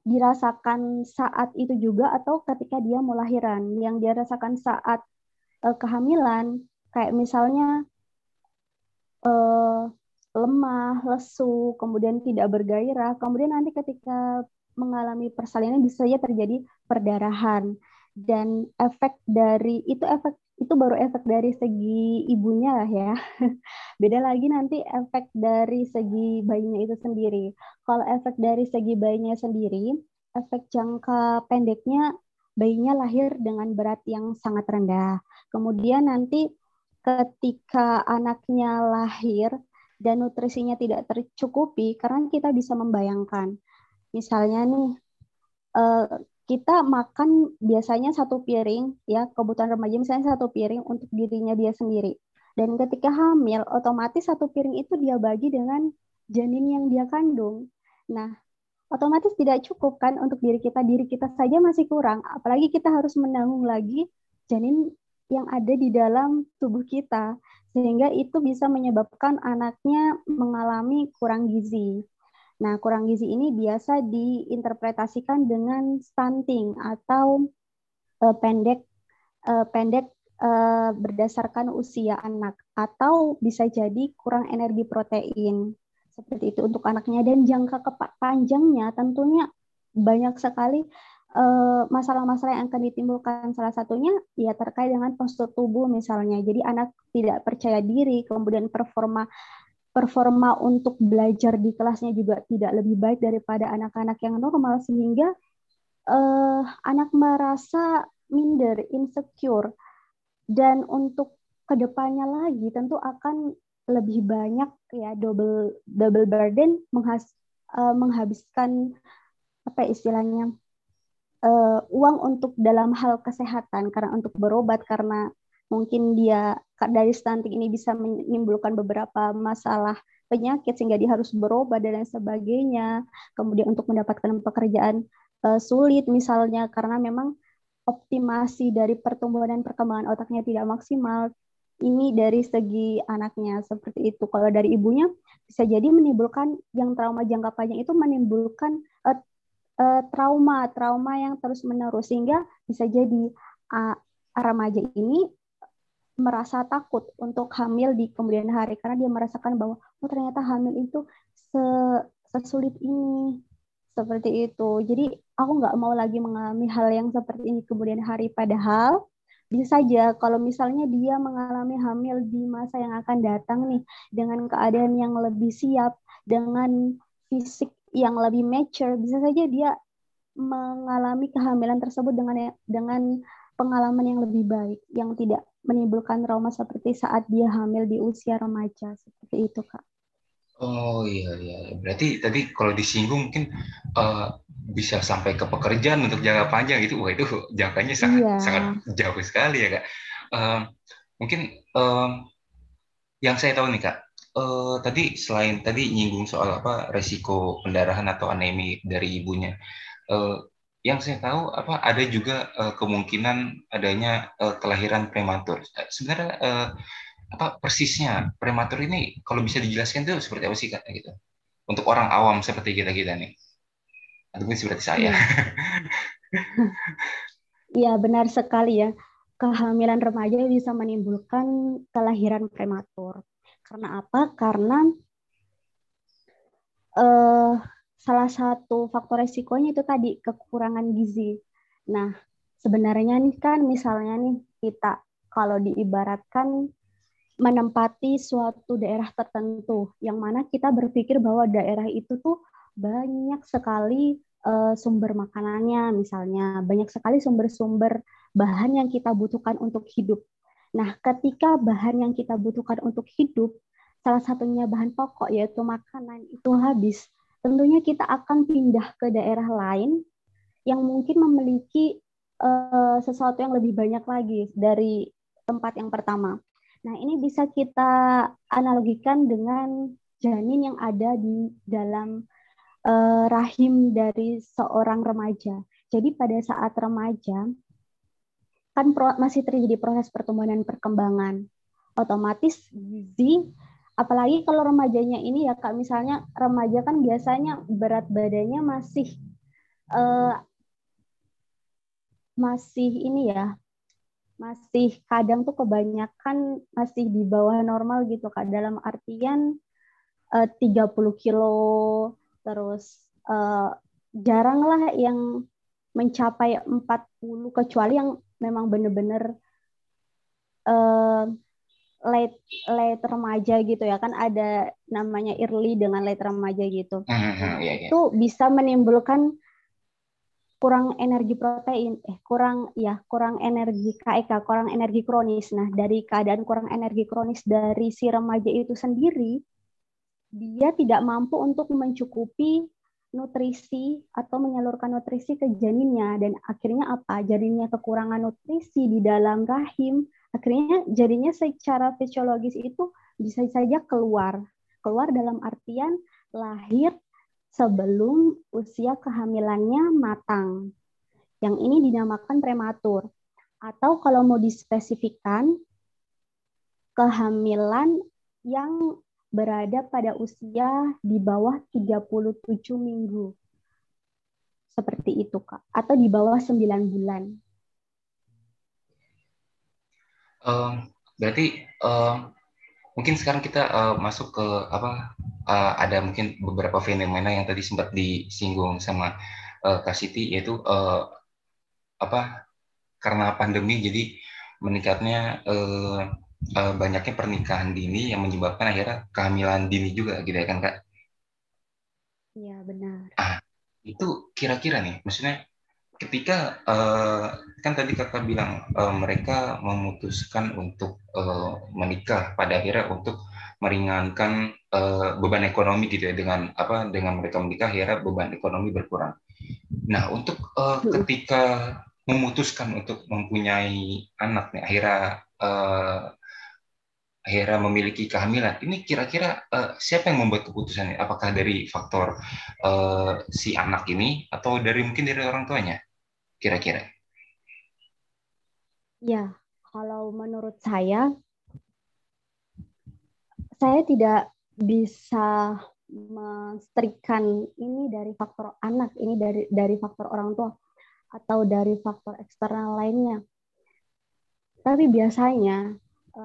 dirasakan 0.07 1.05
saat 1.05 1.53
itu 1.59 1.77
juga 1.77 2.15
atau 2.15 2.41
ketika 2.47 2.79
dia 2.81 3.03
mau. 3.03 3.19
Yang 3.19 3.97
dia 4.01 4.13
rasakan 4.17 4.55
saat 4.57 5.03
uh, 5.65 5.77
kehamilan 5.77 6.63
kayak 6.93 7.13
misalnya 7.15 7.85
uh, 9.25 9.91
lemah, 10.37 11.03
lesu, 11.03 11.75
kemudian 11.81 12.23
tidak 12.23 12.53
bergairah, 12.53 13.19
kemudian 13.19 13.51
nanti 13.51 13.75
ketika 13.75 14.45
mengalami 14.79 15.33
persalinan 15.35 15.83
bisa 15.83 16.07
saja 16.07 16.23
terjadi 16.23 16.63
perdarahan 16.87 17.75
dan 18.15 18.71
efek 18.79 19.19
dari 19.27 19.83
itu 19.87 20.07
efek 20.07 20.39
itu 20.59 20.75
baru 20.75 20.99
efek 20.99 21.23
dari 21.23 21.55
segi 21.55 22.27
ibunya 22.27 22.75
lah 22.83 22.91
ya. 22.91 23.15
Beda 24.03 24.19
lagi 24.19 24.47
nanti 24.51 24.83
efek 24.83 25.31
dari 25.31 25.87
segi 25.87 26.43
bayinya 26.43 26.83
itu 26.83 26.99
sendiri. 26.99 27.55
Kalau 27.87 28.03
efek 28.03 28.35
dari 28.39 28.67
segi 28.67 28.99
bayinya 28.99 29.39
sendiri, 29.39 29.95
efek 30.35 30.67
jangka 30.71 31.47
pendeknya 31.47 32.11
bayinya 32.59 33.07
lahir 33.07 33.39
dengan 33.39 33.71
berat 33.79 34.03
yang 34.11 34.35
sangat 34.35 34.67
rendah. 34.67 35.23
Kemudian 35.49 36.09
nanti 36.09 36.49
ketika 37.01 38.05
anaknya 38.05 38.85
lahir 38.85 39.55
dan 39.99 40.23
nutrisinya 40.23 40.79
tidak 40.79 41.09
tercukupi, 41.11 41.99
karena 41.99 42.29
kita 42.31 42.53
bisa 42.55 42.77
membayangkan, 42.79 43.59
misalnya 44.15 44.63
nih 44.69 44.91
eh, 45.75 46.07
kita 46.49 46.81
makan 46.81 47.61
biasanya 47.61 48.17
satu 48.17 48.41
piring 48.41 48.97
ya 49.05 49.29
kebutuhan 49.37 49.77
remaja 49.77 50.01
misalnya 50.01 50.33
satu 50.33 50.49
piring 50.49 50.81
untuk 50.81 51.09
dirinya 51.13 51.53
dia 51.53 51.77
sendiri. 51.77 52.17
Dan 52.57 52.75
ketika 52.81 53.13
hamil 53.13 53.63
otomatis 53.69 54.27
satu 54.27 54.49
piring 54.49 54.81
itu 54.81 54.97
dia 54.97 55.21
bagi 55.21 55.53
dengan 55.53 55.93
janin 56.33 56.65
yang 56.73 56.85
dia 56.89 57.05
kandung. 57.05 57.69
Nah 58.09 58.33
otomatis 58.89 59.37
tidak 59.37 59.61
cukup 59.69 60.01
kan 60.01 60.17
untuk 60.17 60.41
diri 60.41 60.57
kita. 60.57 60.81
Diri 60.81 61.05
kita 61.05 61.29
saja 61.37 61.61
masih 61.61 61.85
kurang 61.85 62.25
apalagi 62.25 62.73
kita 62.73 62.89
harus 62.89 63.13
menanggung 63.21 63.69
lagi 63.69 64.09
janin 64.49 64.89
yang 65.29 65.47
ada 65.53 65.73
di 65.77 65.89
dalam 65.93 66.45
tubuh 66.57 66.85
kita 66.85 67.37
sehingga 67.77 68.09
itu 68.11 68.41
bisa 68.41 68.67
menyebabkan 68.67 69.37
anaknya 69.45 70.17
mengalami 70.25 71.13
kurang 71.15 71.53
gizi. 71.53 72.01
Nah, 72.59 72.75
kurang 72.83 73.07
gizi 73.07 73.29
ini 73.31 73.55
biasa 73.55 74.03
diinterpretasikan 74.03 75.47
dengan 75.47 76.03
stunting 76.03 76.75
atau 76.75 77.47
uh, 78.25 78.35
pendek 78.35 78.83
uh, 79.47 79.69
pendek 79.71 80.11
uh, 80.43 80.91
berdasarkan 80.91 81.71
usia 81.71 82.19
anak 82.19 82.59
atau 82.75 83.39
bisa 83.39 83.71
jadi 83.71 84.11
kurang 84.19 84.51
energi 84.51 84.83
protein. 84.89 85.77
Seperti 86.11 86.51
itu 86.51 86.67
untuk 86.67 86.83
anaknya. 86.83 87.23
Dan 87.23 87.47
jangka 87.47 87.79
panjangnya 88.19 88.91
tentunya 88.91 89.47
banyak 89.95 90.35
sekali 90.43 90.83
masalah-masalah 91.89 92.57
yang 92.57 92.73
akan 92.73 92.83
ditimbulkan. 92.89 93.53
Salah 93.53 93.73
satunya 93.73 94.13
ya 94.35 94.57
terkait 94.57 94.89
dengan 94.89 95.13
postur 95.15 95.53
tubuh 95.53 95.87
misalnya. 95.87 96.41
Jadi 96.41 96.65
anak 96.65 96.97
tidak 97.13 97.45
percaya 97.45 97.85
diri 97.85 98.25
kemudian 98.25 98.73
performa 98.73 99.29
performa 99.93 100.55
untuk 100.63 100.95
belajar 101.01 101.59
di 101.59 101.75
kelasnya 101.75 102.15
juga 102.15 102.41
tidak 102.47 102.71
lebih 102.81 102.97
baik 102.97 103.19
daripada 103.21 103.69
anak-anak 103.69 104.19
yang 104.25 104.41
normal. 104.41 104.81
Sehingga 104.81 105.29
uh, 106.09 106.63
anak 106.87 107.13
merasa 107.13 108.09
minder, 108.33 108.81
insecure. 108.93 109.77
Dan 110.49 110.81
untuk 110.89 111.37
ke 111.69 111.77
depannya 111.77 112.25
lagi 112.25 112.73
tentu 112.73 112.97
akan 112.97 113.53
lebih 113.89 114.25
banyak 114.25 114.69
ya 114.97 115.13
double 115.13 115.77
double 115.85 116.25
burden 116.25 116.81
menghas, 116.89 117.29
uh, 117.77 117.93
menghabiskan 117.93 118.97
apa 119.69 119.85
ya 119.85 119.93
istilahnya 119.93 120.57
uh, 121.45 121.81
uang 121.91 122.17
untuk 122.23 122.53
dalam 122.59 122.95
hal 122.95 123.23
kesehatan 123.23 123.91
karena 123.95 124.11
untuk 124.15 124.35
berobat 124.35 124.83
karena 124.87 125.31
mungkin 125.69 126.17
dia 126.17 126.57
dari 126.81 127.13
stunting 127.13 127.53
ini 127.53 127.69
bisa 127.69 127.93
menimbulkan 127.93 128.73
beberapa 128.73 129.37
masalah 129.37 130.01
penyakit 130.29 130.77
sehingga 130.77 130.97
dia 130.97 131.13
harus 131.13 131.33
berobat 131.33 131.85
dan 131.85 132.01
lain 132.01 132.09
sebagainya. 132.09 133.05
Kemudian 133.37 133.69
untuk 133.73 133.89
mendapatkan 133.89 134.41
pekerjaan 134.45 135.05
uh, 135.45 135.61
sulit 135.61 136.09
misalnya 136.09 136.69
karena 136.73 137.01
memang 137.01 137.37
optimasi 137.89 138.69
dari 138.73 138.97
pertumbuhan 139.01 139.49
dan 139.49 139.63
perkembangan 139.65 140.13
otaknya 140.13 140.45
tidak 140.45 140.65
maksimal. 140.69 141.33
Ini 141.79 142.11
dari 142.11 142.43
segi 142.43 142.99
anaknya 143.07 143.63
seperti 143.63 144.11
itu. 144.11 144.27
Kalau 144.27 144.51
dari 144.51 144.75
ibunya 144.75 145.07
bisa 145.47 145.63
jadi 145.63 145.87
menimbulkan 145.87 146.59
yang 146.75 146.99
trauma 146.99 147.23
jangka 147.23 147.55
panjang 147.55 147.79
itu 147.87 147.95
menimbulkan 147.95 148.83
uh, 149.79 150.03
trauma 150.11 150.69
trauma 150.75 151.17
yang 151.19 151.35
terus 151.39 151.63
menerus 151.63 152.11
sehingga 152.11 152.43
bisa 152.67 152.85
jadi 152.85 153.33
uh, 153.73 153.97
remaja 154.35 154.83
ini 154.95 155.27
merasa 156.19 156.67
takut 156.67 157.07
untuk 157.23 157.47
hamil 157.55 157.95
di 157.95 158.11
kemudian 158.11 158.51
hari 158.51 158.75
karena 158.75 158.99
dia 158.99 159.11
merasakan 159.11 159.55
bahwa 159.55 159.79
oh 159.79 160.09
ternyata 160.11 160.43
hamil 160.43 160.75
itu 160.75 161.07
sesulit 162.35 162.75
ini 162.83 163.39
seperti 163.95 164.51
itu. 164.51 164.83
Jadi 164.83 165.11
aku 165.39 165.53
nggak 165.63 165.75
mau 165.79 165.95
lagi 165.95 166.19
mengalami 166.19 166.67
hal 166.71 166.91
yang 166.91 167.09
seperti 167.15 167.47
ini 167.47 167.61
kemudian 167.67 168.03
hari 168.03 168.31
padahal 168.31 169.07
bisa 169.49 169.81
saja 169.81 170.13
kalau 170.21 170.37
misalnya 170.37 170.85
dia 170.93 171.17
mengalami 171.17 171.81
hamil 171.81 172.21
di 172.21 172.45
masa 172.45 172.77
yang 172.77 172.93
akan 173.01 173.19
datang 173.25 173.65
nih 173.65 173.83
dengan 174.13 174.45
keadaan 174.45 174.93
yang 174.93 175.17
lebih 175.17 175.49
siap 175.49 175.97
dengan 176.29 177.01
fisik 177.33 177.73
yang 177.93 178.15
lebih 178.19 178.45
mature 178.45 178.97
bisa 178.99 179.21
saja 179.21 179.45
dia 179.49 179.71
mengalami 180.39 181.29
kehamilan 181.35 181.83
tersebut 181.83 182.15
dengan 182.15 182.55
dengan 182.65 183.03
pengalaman 183.59 184.07
yang 184.07 184.21
lebih 184.23 184.47
baik 184.47 184.81
yang 184.95 185.19
tidak 185.19 185.43
menimbulkan 185.67 186.23
trauma 186.23 186.55
seperti 186.55 186.95
saat 186.95 187.27
dia 187.27 187.51
hamil 187.51 187.91
di 187.91 187.99
usia 187.99 188.39
remaja 188.39 188.95
seperti 188.95 189.51
itu 189.51 189.61
kak. 189.67 189.83
Oh 190.59 191.07
iya 191.07 191.39
iya, 191.39 191.59
berarti 191.79 192.19
tadi 192.19 192.51
kalau 192.51 192.75
disinggung 192.75 193.31
mungkin 193.31 193.55
uh, 193.95 194.43
bisa 194.75 194.99
sampai 194.99 195.39
ke 195.39 195.47
pekerjaan 195.47 196.03
untuk 196.03 196.19
jangka 196.19 196.51
panjang 196.51 196.83
itu, 196.83 196.99
wah 196.99 197.15
itu 197.15 197.47
jangkanya 197.55 197.95
sangat 197.95 198.23
iya. 198.27 198.37
sangat 198.43 198.65
jauh 198.99 199.23
sekali 199.23 199.63
ya 199.63 199.69
kak. 199.79 199.85
Uh, 200.35 200.61
mungkin 201.23 201.63
uh, 201.79 202.27
yang 203.23 203.39
saya 203.39 203.55
tahu 203.55 203.71
nih 203.71 203.87
kak, 203.87 204.03
uh, 204.39 204.77
tadi 204.79 205.19
selain 205.19 205.61
tadi 205.67 205.91
nyinggung 205.91 206.31
soal 206.31 206.63
apa 206.63 206.95
resiko 206.95 207.59
pendarahan 207.67 208.07
atau 208.07 208.31
anemi 208.31 208.79
dari 208.87 209.19
ibunya, 209.19 209.59
uh, 210.15 210.39
yang 210.87 211.03
saya 211.03 211.19
tahu 211.19 211.51
apa 211.51 211.83
ada 211.83 212.03
juga 212.07 212.55
uh, 212.55 212.73
kemungkinan 212.79 213.69
adanya 213.75 214.31
uh, 214.39 214.55
kelahiran 214.63 215.11
prematur. 215.11 215.61
Sebenarnya 215.91 216.31
uh, 216.39 216.69
apa 217.29 217.61
persisnya 217.61 218.33
prematur 218.41 218.81
ini 218.81 219.21
kalau 219.27 219.45
bisa 219.45 219.61
dijelaskan 219.61 220.07
itu 220.07 220.17
seperti 220.23 220.45
apa 220.47 220.57
sih 220.57 220.69
kak 220.71 220.87
gitu? 220.89 221.13
Untuk 221.69 221.85
orang 221.85 222.09
awam 222.09 222.41
seperti 222.41 222.73
kita 222.73 222.97
kita 222.97 223.19
nih, 223.19 223.37
atau 224.33 224.49
mungkin 224.49 224.57
seperti 224.57 224.83
saya. 224.89 225.13
Iya. 225.13 225.13
iya 227.85 227.93
benar 228.01 228.33
sekali 228.33 228.81
ya. 228.81 228.91
Kehamilan 229.39 230.01
remaja 230.01 230.49
bisa 230.49 230.73
menimbulkan 230.73 231.79
kelahiran 231.93 232.49
prematur. 232.49 233.28
Karena 233.69 234.01
apa? 234.01 234.33
Karena 234.33 234.81
uh, 236.97 237.55
salah 238.01 238.31
satu 238.33 238.89
faktor 238.89 239.21
resikonya 239.21 239.77
itu 239.77 239.85
tadi 239.85 240.17
kekurangan 240.25 240.97
gizi. 240.97 241.37
Nah, 241.93 242.17
sebenarnya 242.57 243.21
nih 243.21 243.37
kan 243.37 243.61
misalnya 243.69 244.17
nih 244.17 244.41
kita 244.65 245.05
kalau 245.29 245.61
diibaratkan 245.61 246.73
menempati 247.39 248.19
suatu 248.19 248.75
daerah 248.75 249.13
tertentu 249.15 249.95
yang 250.03 250.19
mana 250.19 250.49
kita 250.49 250.75
berpikir 250.75 251.23
bahwa 251.23 251.47
daerah 251.47 251.87
itu 251.87 252.19
tuh 252.19 252.43
banyak 252.75 253.39
sekali 253.47 254.19
uh, 254.43 254.75
sumber 254.75 255.15
makanannya 255.15 255.95
misalnya 255.95 256.65
banyak 256.67 256.91
sekali 256.91 257.23
sumber-sumber 257.23 258.03
bahan 258.35 258.83
yang 258.83 258.89
kita 258.91 259.15
butuhkan 259.15 259.55
untuk 259.63 259.87
hidup. 259.95 260.19
Nah, 260.77 260.97
ketika 261.01 261.57
bahan 261.57 262.05
yang 262.05 262.13
kita 262.13 262.37
butuhkan 262.37 262.81
untuk 262.85 263.09
hidup 263.17 263.57
salah 264.05 264.23
satunya 264.23 264.69
bahan 264.69 264.95
pokok 264.95 265.33
yaitu 265.33 265.61
makanan 265.65 266.29
itu 266.29 266.51
habis, 266.61 267.09
tentunya 267.41 267.81
kita 267.81 268.05
akan 268.05 268.45
pindah 268.45 268.95
ke 269.01 269.09
daerah 269.09 269.49
lain 269.49 270.05
yang 270.69 270.85
mungkin 270.85 271.17
memiliki 271.25 271.99
uh, 272.43 273.01
sesuatu 273.01 273.41
yang 273.41 273.57
lebih 273.57 273.73
banyak 273.73 274.05
lagi 274.05 274.53
dari 274.53 275.09
tempat 275.49 275.81
yang 275.81 275.89
pertama. 275.89 276.37
Nah, 276.85 276.95
ini 276.95 277.19
bisa 277.19 277.49
kita 277.49 278.25
analogikan 278.53 279.27
dengan 279.27 279.91
janin 280.21 280.73
yang 280.73 280.77
ada 280.79 281.17
di 281.19 281.51
dalam 281.67 282.27
uh, 282.87 283.27
rahim 283.27 283.97
dari 283.97 284.39
seorang 284.39 285.03
remaja. 285.03 285.59
Jadi 285.89 286.15
pada 286.15 286.39
saat 286.45 286.77
remaja 286.77 287.49
kan 288.79 288.95
pro, 288.95 289.11
masih 289.19 289.43
terjadi 289.43 289.75
proses 289.75 290.07
pertumbuhan 290.15 290.55
dan 290.55 290.63
perkembangan. 290.63 291.51
Otomatis 291.99 292.71
gizi 292.71 293.43
apalagi 293.99 294.47
kalau 294.47 294.63
remajanya 294.71 295.19
ini 295.19 295.51
ya 295.51 295.59
Kak 295.59 295.75
misalnya 295.75 296.23
remaja 296.39 296.87
kan 296.87 297.03
biasanya 297.03 297.67
berat 297.67 298.07
badannya 298.07 298.63
masih 298.63 299.19
uh, 299.91 300.39
masih 302.39 302.95
ini 303.03 303.35
ya 303.35 303.59
masih 304.39 305.03
kadang 305.11 305.43
tuh 305.43 305.59
kebanyakan 305.59 306.63
masih 306.71 307.11
di 307.11 307.27
bawah 307.27 307.59
normal 307.67 308.07
gitu 308.07 308.31
kak 308.31 308.47
dalam 308.47 308.79
artian 308.87 309.59
eh, 310.31 310.47
uh, 310.47 310.87
30 310.87 310.95
kilo 311.19 312.15
terus 312.47 313.03
uh, 313.27 313.75
jarang 314.15 314.63
lah 314.63 314.95
yang 314.95 315.43
mencapai 315.91 316.63
40 316.63 316.87
kecuali 317.51 317.99
yang 317.99 318.15
memang 318.39 318.71
benar-benar 318.71 319.35
uh, 320.67 321.25
late 322.07 322.39
late 322.71 323.03
remaja 323.03 323.59
gitu 323.67 323.83
ya 323.83 323.99
kan 323.99 324.15
ada 324.15 324.71
namanya 324.87 325.35
early 325.43 325.75
dengan 325.75 326.07
late 326.07 326.23
remaja 326.23 326.65
gitu 326.71 327.03
uh, 327.03 327.13
uh, 327.13 327.59
yeah, 327.59 327.87
yeah. 327.87 327.91
itu 327.91 327.99
bisa 328.15 328.47
menimbulkan 328.47 329.35
kurang 330.59 330.99
energi 330.99 331.39
protein, 331.39 332.03
eh 332.03 332.19
kurang 332.27 332.75
ya 332.75 332.99
kurang 333.07 333.39
energi 333.39 333.95
KEK, 333.95 334.43
kurang 334.43 334.67
energi 334.75 335.07
kronis. 335.07 335.55
Nah 335.55 335.71
dari 335.71 336.03
keadaan 336.03 336.43
kurang 336.43 336.67
energi 336.75 337.07
kronis 337.07 337.47
dari 337.47 337.95
si 337.95 338.11
remaja 338.11 338.51
itu 338.51 338.75
sendiri, 338.75 339.39
dia 340.35 340.75
tidak 340.75 341.01
mampu 341.07 341.39
untuk 341.39 341.71
mencukupi 341.71 342.67
nutrisi 343.09 344.05
atau 344.13 344.37
menyalurkan 344.37 344.93
nutrisi 344.93 345.41
ke 345.41 345.49
janinnya 345.57 346.21
dan 346.21 346.37
akhirnya 346.45 346.93
apa? 347.01 347.25
Janinnya 347.25 347.73
kekurangan 347.73 348.21
nutrisi 348.21 348.85
di 348.89 349.01
dalam 349.01 349.49
rahim, 349.49 350.05
akhirnya 350.35 350.85
jadinya 350.93 351.33
secara 351.33 351.97
fisiologis 351.97 352.55
itu 352.59 352.93
bisa 353.17 353.45
saja 353.49 353.81
keluar. 353.89 354.45
Keluar 354.85 355.11
dalam 355.11 355.41
artian 355.43 355.99
lahir 356.31 356.93
sebelum 357.57 358.37
usia 358.53 358.95
kehamilannya 359.01 359.91
matang. 359.97 360.77
Yang 361.41 361.57
ini 361.65 361.77
dinamakan 361.91 362.39
prematur. 362.45 363.09
Atau 363.59 363.99
kalau 363.99 364.23
mau 364.23 364.39
dispesifikkan, 364.39 365.59
kehamilan 366.95 367.99
yang 368.47 369.03
berada 369.29 369.85
pada 369.85 370.17
usia 370.17 370.97
di 371.05 371.21
bawah 371.21 371.61
37 371.73 372.77
minggu. 372.77 373.37
Seperti 374.73 375.21
itu, 375.21 375.39
Kak. 375.43 375.63
Atau 375.75 375.99
di 375.99 376.09
bawah 376.09 376.39
9 376.41 376.57
bulan. 376.89 377.23
Um, 380.39 380.87
berarti 381.19 381.67
um, 381.83 382.31
mungkin 382.95 383.19
sekarang 383.19 383.43
kita 383.43 383.69
uh, 383.69 383.95
masuk 383.99 384.39
ke 384.39 384.47
apa 384.71 385.19
uh, 385.51 385.73
ada 385.77 385.99
mungkin 385.99 386.39
beberapa 386.39 386.79
fenomena 386.79 387.35
yang 387.35 387.45
tadi 387.45 387.59
sempat 387.59 387.91
disinggung 387.91 388.79
sama 388.79 389.19
uh, 389.67 389.83
Kak 389.83 389.99
Siti 389.99 390.31
yaitu 390.31 390.63
uh, 390.63 391.11
apa 391.99 392.47
karena 393.03 393.35
pandemi 393.35 393.83
jadi 393.83 394.15
meningkatnya 394.63 395.43
uh, 395.43 396.07
uh, 396.57 396.73
banyaknya 396.77 397.15
pernikahan 397.17 397.75
dini 397.77 398.13
yang 398.13 398.25
menyebabkan 398.25 398.73
akhirnya 398.73 399.09
kehamilan 399.13 399.69
dini 399.69 399.91
juga 399.93 400.23
gitu 400.23 400.37
ya 400.37 400.47
kan 400.49 400.59
Kak? 400.65 400.75
Iya 402.39 402.57
benar. 402.63 403.11
Ah 403.19 403.43
itu 403.83 404.31
kira-kira 404.37 404.85
nih 404.85 405.01
maksudnya 405.03 405.49
ketika 405.99 406.63
uh, 406.63 407.35
kan 407.59 407.75
tadi 407.75 407.99
kakak 407.99 408.23
bilang 408.23 408.63
uh, 408.79 408.95
mereka 408.95 409.59
memutuskan 409.59 410.55
untuk 410.55 411.03
uh, 411.19 411.59
menikah 411.75 412.39
pada 412.39 412.63
akhirnya 412.63 412.87
untuk 412.95 413.19
meringankan 413.59 414.55
uh, 414.71 415.19
beban 415.19 415.43
ekonomi 415.43 415.91
gitu 415.91 416.07
ya 416.07 416.15
dengan 416.15 416.55
apa 416.55 416.87
dengan 416.95 417.19
mereka 417.19 417.43
menikah 417.43 417.75
akhirnya 417.75 417.99
beban 417.99 418.31
ekonomi 418.31 418.71
berkurang. 418.71 419.19
Nah 419.91 420.15
untuk 420.15 420.55
uh, 420.55 420.79
ketika 420.87 421.75
memutuskan 422.07 422.79
untuk 422.79 423.03
mempunyai 423.11 424.07
anak 424.23 424.55
nih 424.55 424.63
akhirnya 424.63 424.99
uh, 425.43 426.15
akhirnya 427.29 427.61
memiliki 427.61 428.09
kehamilan 428.09 428.57
ini 428.65 428.89
kira-kira 428.89 429.45
uh, 429.53 429.77
siapa 429.77 430.09
yang 430.09 430.25
membuat 430.25 430.49
keputusan 430.49 430.93
ini? 430.93 430.97
Apakah 430.97 431.37
dari 431.37 431.69
faktor 431.69 432.17
uh, 432.65 433.21
si 433.29 433.53
anak 433.53 433.85
ini 433.93 434.25
atau 434.33 434.57
dari 434.57 434.81
mungkin 434.81 435.05
dari 435.05 435.21
orang 435.29 435.45
tuanya? 435.45 435.77
Kira-kira? 436.41 436.89
Ya, 439.05 439.37
kalau 439.61 440.09
menurut 440.09 440.57
saya 440.65 441.13
saya 443.61 443.85
tidak 443.85 444.33
bisa 444.57 445.61
menstrikan 445.93 447.45
ini 447.61 447.93
dari 447.93 448.17
faktor 448.17 448.57
anak, 448.65 448.97
ini 448.97 449.21
dari 449.21 449.45
dari 449.53 449.77
faktor 449.77 450.09
orang 450.09 450.33
tua 450.33 450.51
atau 451.13 451.45
dari 451.45 451.77
faktor 451.77 452.17
eksternal 452.17 452.81
lainnya. 452.81 453.21
Tapi 454.65 454.89
biasanya 454.89 455.77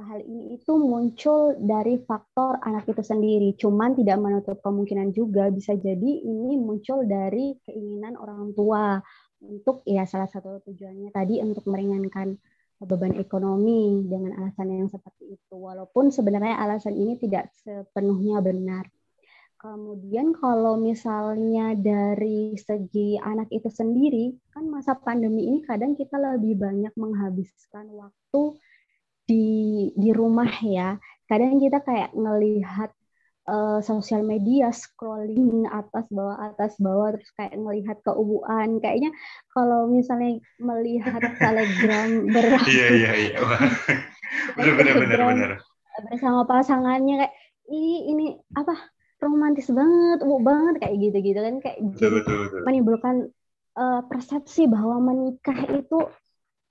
hal 0.02 0.26
ini 0.26 0.58
itu 0.58 0.74
muncul 0.80 1.54
dari 1.60 2.02
faktor 2.02 2.58
anak 2.64 2.90
itu 2.90 3.04
sendiri. 3.04 3.54
Cuman 3.54 3.94
tidak 3.94 4.18
menutup 4.18 4.58
kemungkinan 4.64 5.14
juga 5.14 5.52
bisa 5.54 5.78
jadi 5.78 6.12
ini 6.24 6.58
muncul 6.58 7.06
dari 7.06 7.54
keinginan 7.68 8.18
orang 8.18 8.56
tua 8.58 8.98
untuk 9.44 9.84
ya 9.84 10.08
salah 10.08 10.32
satu 10.32 10.64
tujuannya 10.66 11.12
tadi 11.12 11.44
untuk 11.44 11.68
meringankan 11.68 12.40
beban 12.84 13.16
ekonomi 13.20 14.08
dengan 14.08 14.40
alasan 14.42 14.72
yang 14.72 14.90
seperti 14.90 15.38
itu. 15.38 15.56
Walaupun 15.56 16.10
sebenarnya 16.10 16.58
alasan 16.58 16.96
ini 16.96 17.20
tidak 17.20 17.52
sepenuhnya 17.62 18.40
benar. 18.40 18.88
Kemudian 19.64 20.36
kalau 20.36 20.76
misalnya 20.76 21.72
dari 21.72 22.52
segi 22.60 23.16
anak 23.16 23.48
itu 23.48 23.72
sendiri, 23.72 24.36
kan 24.52 24.68
masa 24.68 24.92
pandemi 25.00 25.48
ini 25.48 25.64
kadang 25.64 25.96
kita 25.96 26.20
lebih 26.20 26.60
banyak 26.60 26.92
menghabiskan 27.00 27.88
waktu 27.96 28.60
di 29.28 29.90
di 29.96 30.10
rumah 30.12 30.50
ya. 30.62 30.98
Kadang 31.28 31.58
kita 31.58 31.80
kayak 31.82 32.12
ngelihat 32.14 32.92
uh, 33.48 33.80
sosial 33.84 34.24
media 34.24 34.72
scrolling 34.72 35.68
atas 35.68 36.08
bawah 36.12 36.38
atas 36.40 36.76
bawah 36.80 37.16
terus 37.16 37.32
kayak 37.36 37.56
melihat 37.60 37.98
keubuan 38.04 38.80
kayaknya 38.80 39.12
kalau 39.52 39.88
misalnya 39.88 40.40
melihat 40.60 41.20
telegram 41.44 42.10
ber 42.32 42.46
iya 42.68 42.88
iya 42.92 43.12
iya. 43.32 43.40
Benar 44.58 44.74
benar 44.98 45.20
benar 45.30 45.52
bersama 46.10 46.42
pasangannya 46.50 47.22
kayak 47.22 47.34
ini 47.70 48.12
ini 48.12 48.26
apa 48.58 48.74
romantis 49.22 49.70
banget 49.72 50.26
ubu 50.26 50.42
banget 50.44 50.84
kayak 50.84 50.96
gitu 51.00 51.18
gitu 51.22 51.40
kan. 51.40 51.56
Kayak 51.64 51.78
betul, 51.96 52.10
betul, 52.20 52.36
betul. 52.50 52.62
menimbulkan 52.66 53.16
uh, 53.78 54.02
persepsi 54.10 54.68
bahwa 54.68 55.00
menikah 55.00 55.60
itu 55.72 56.00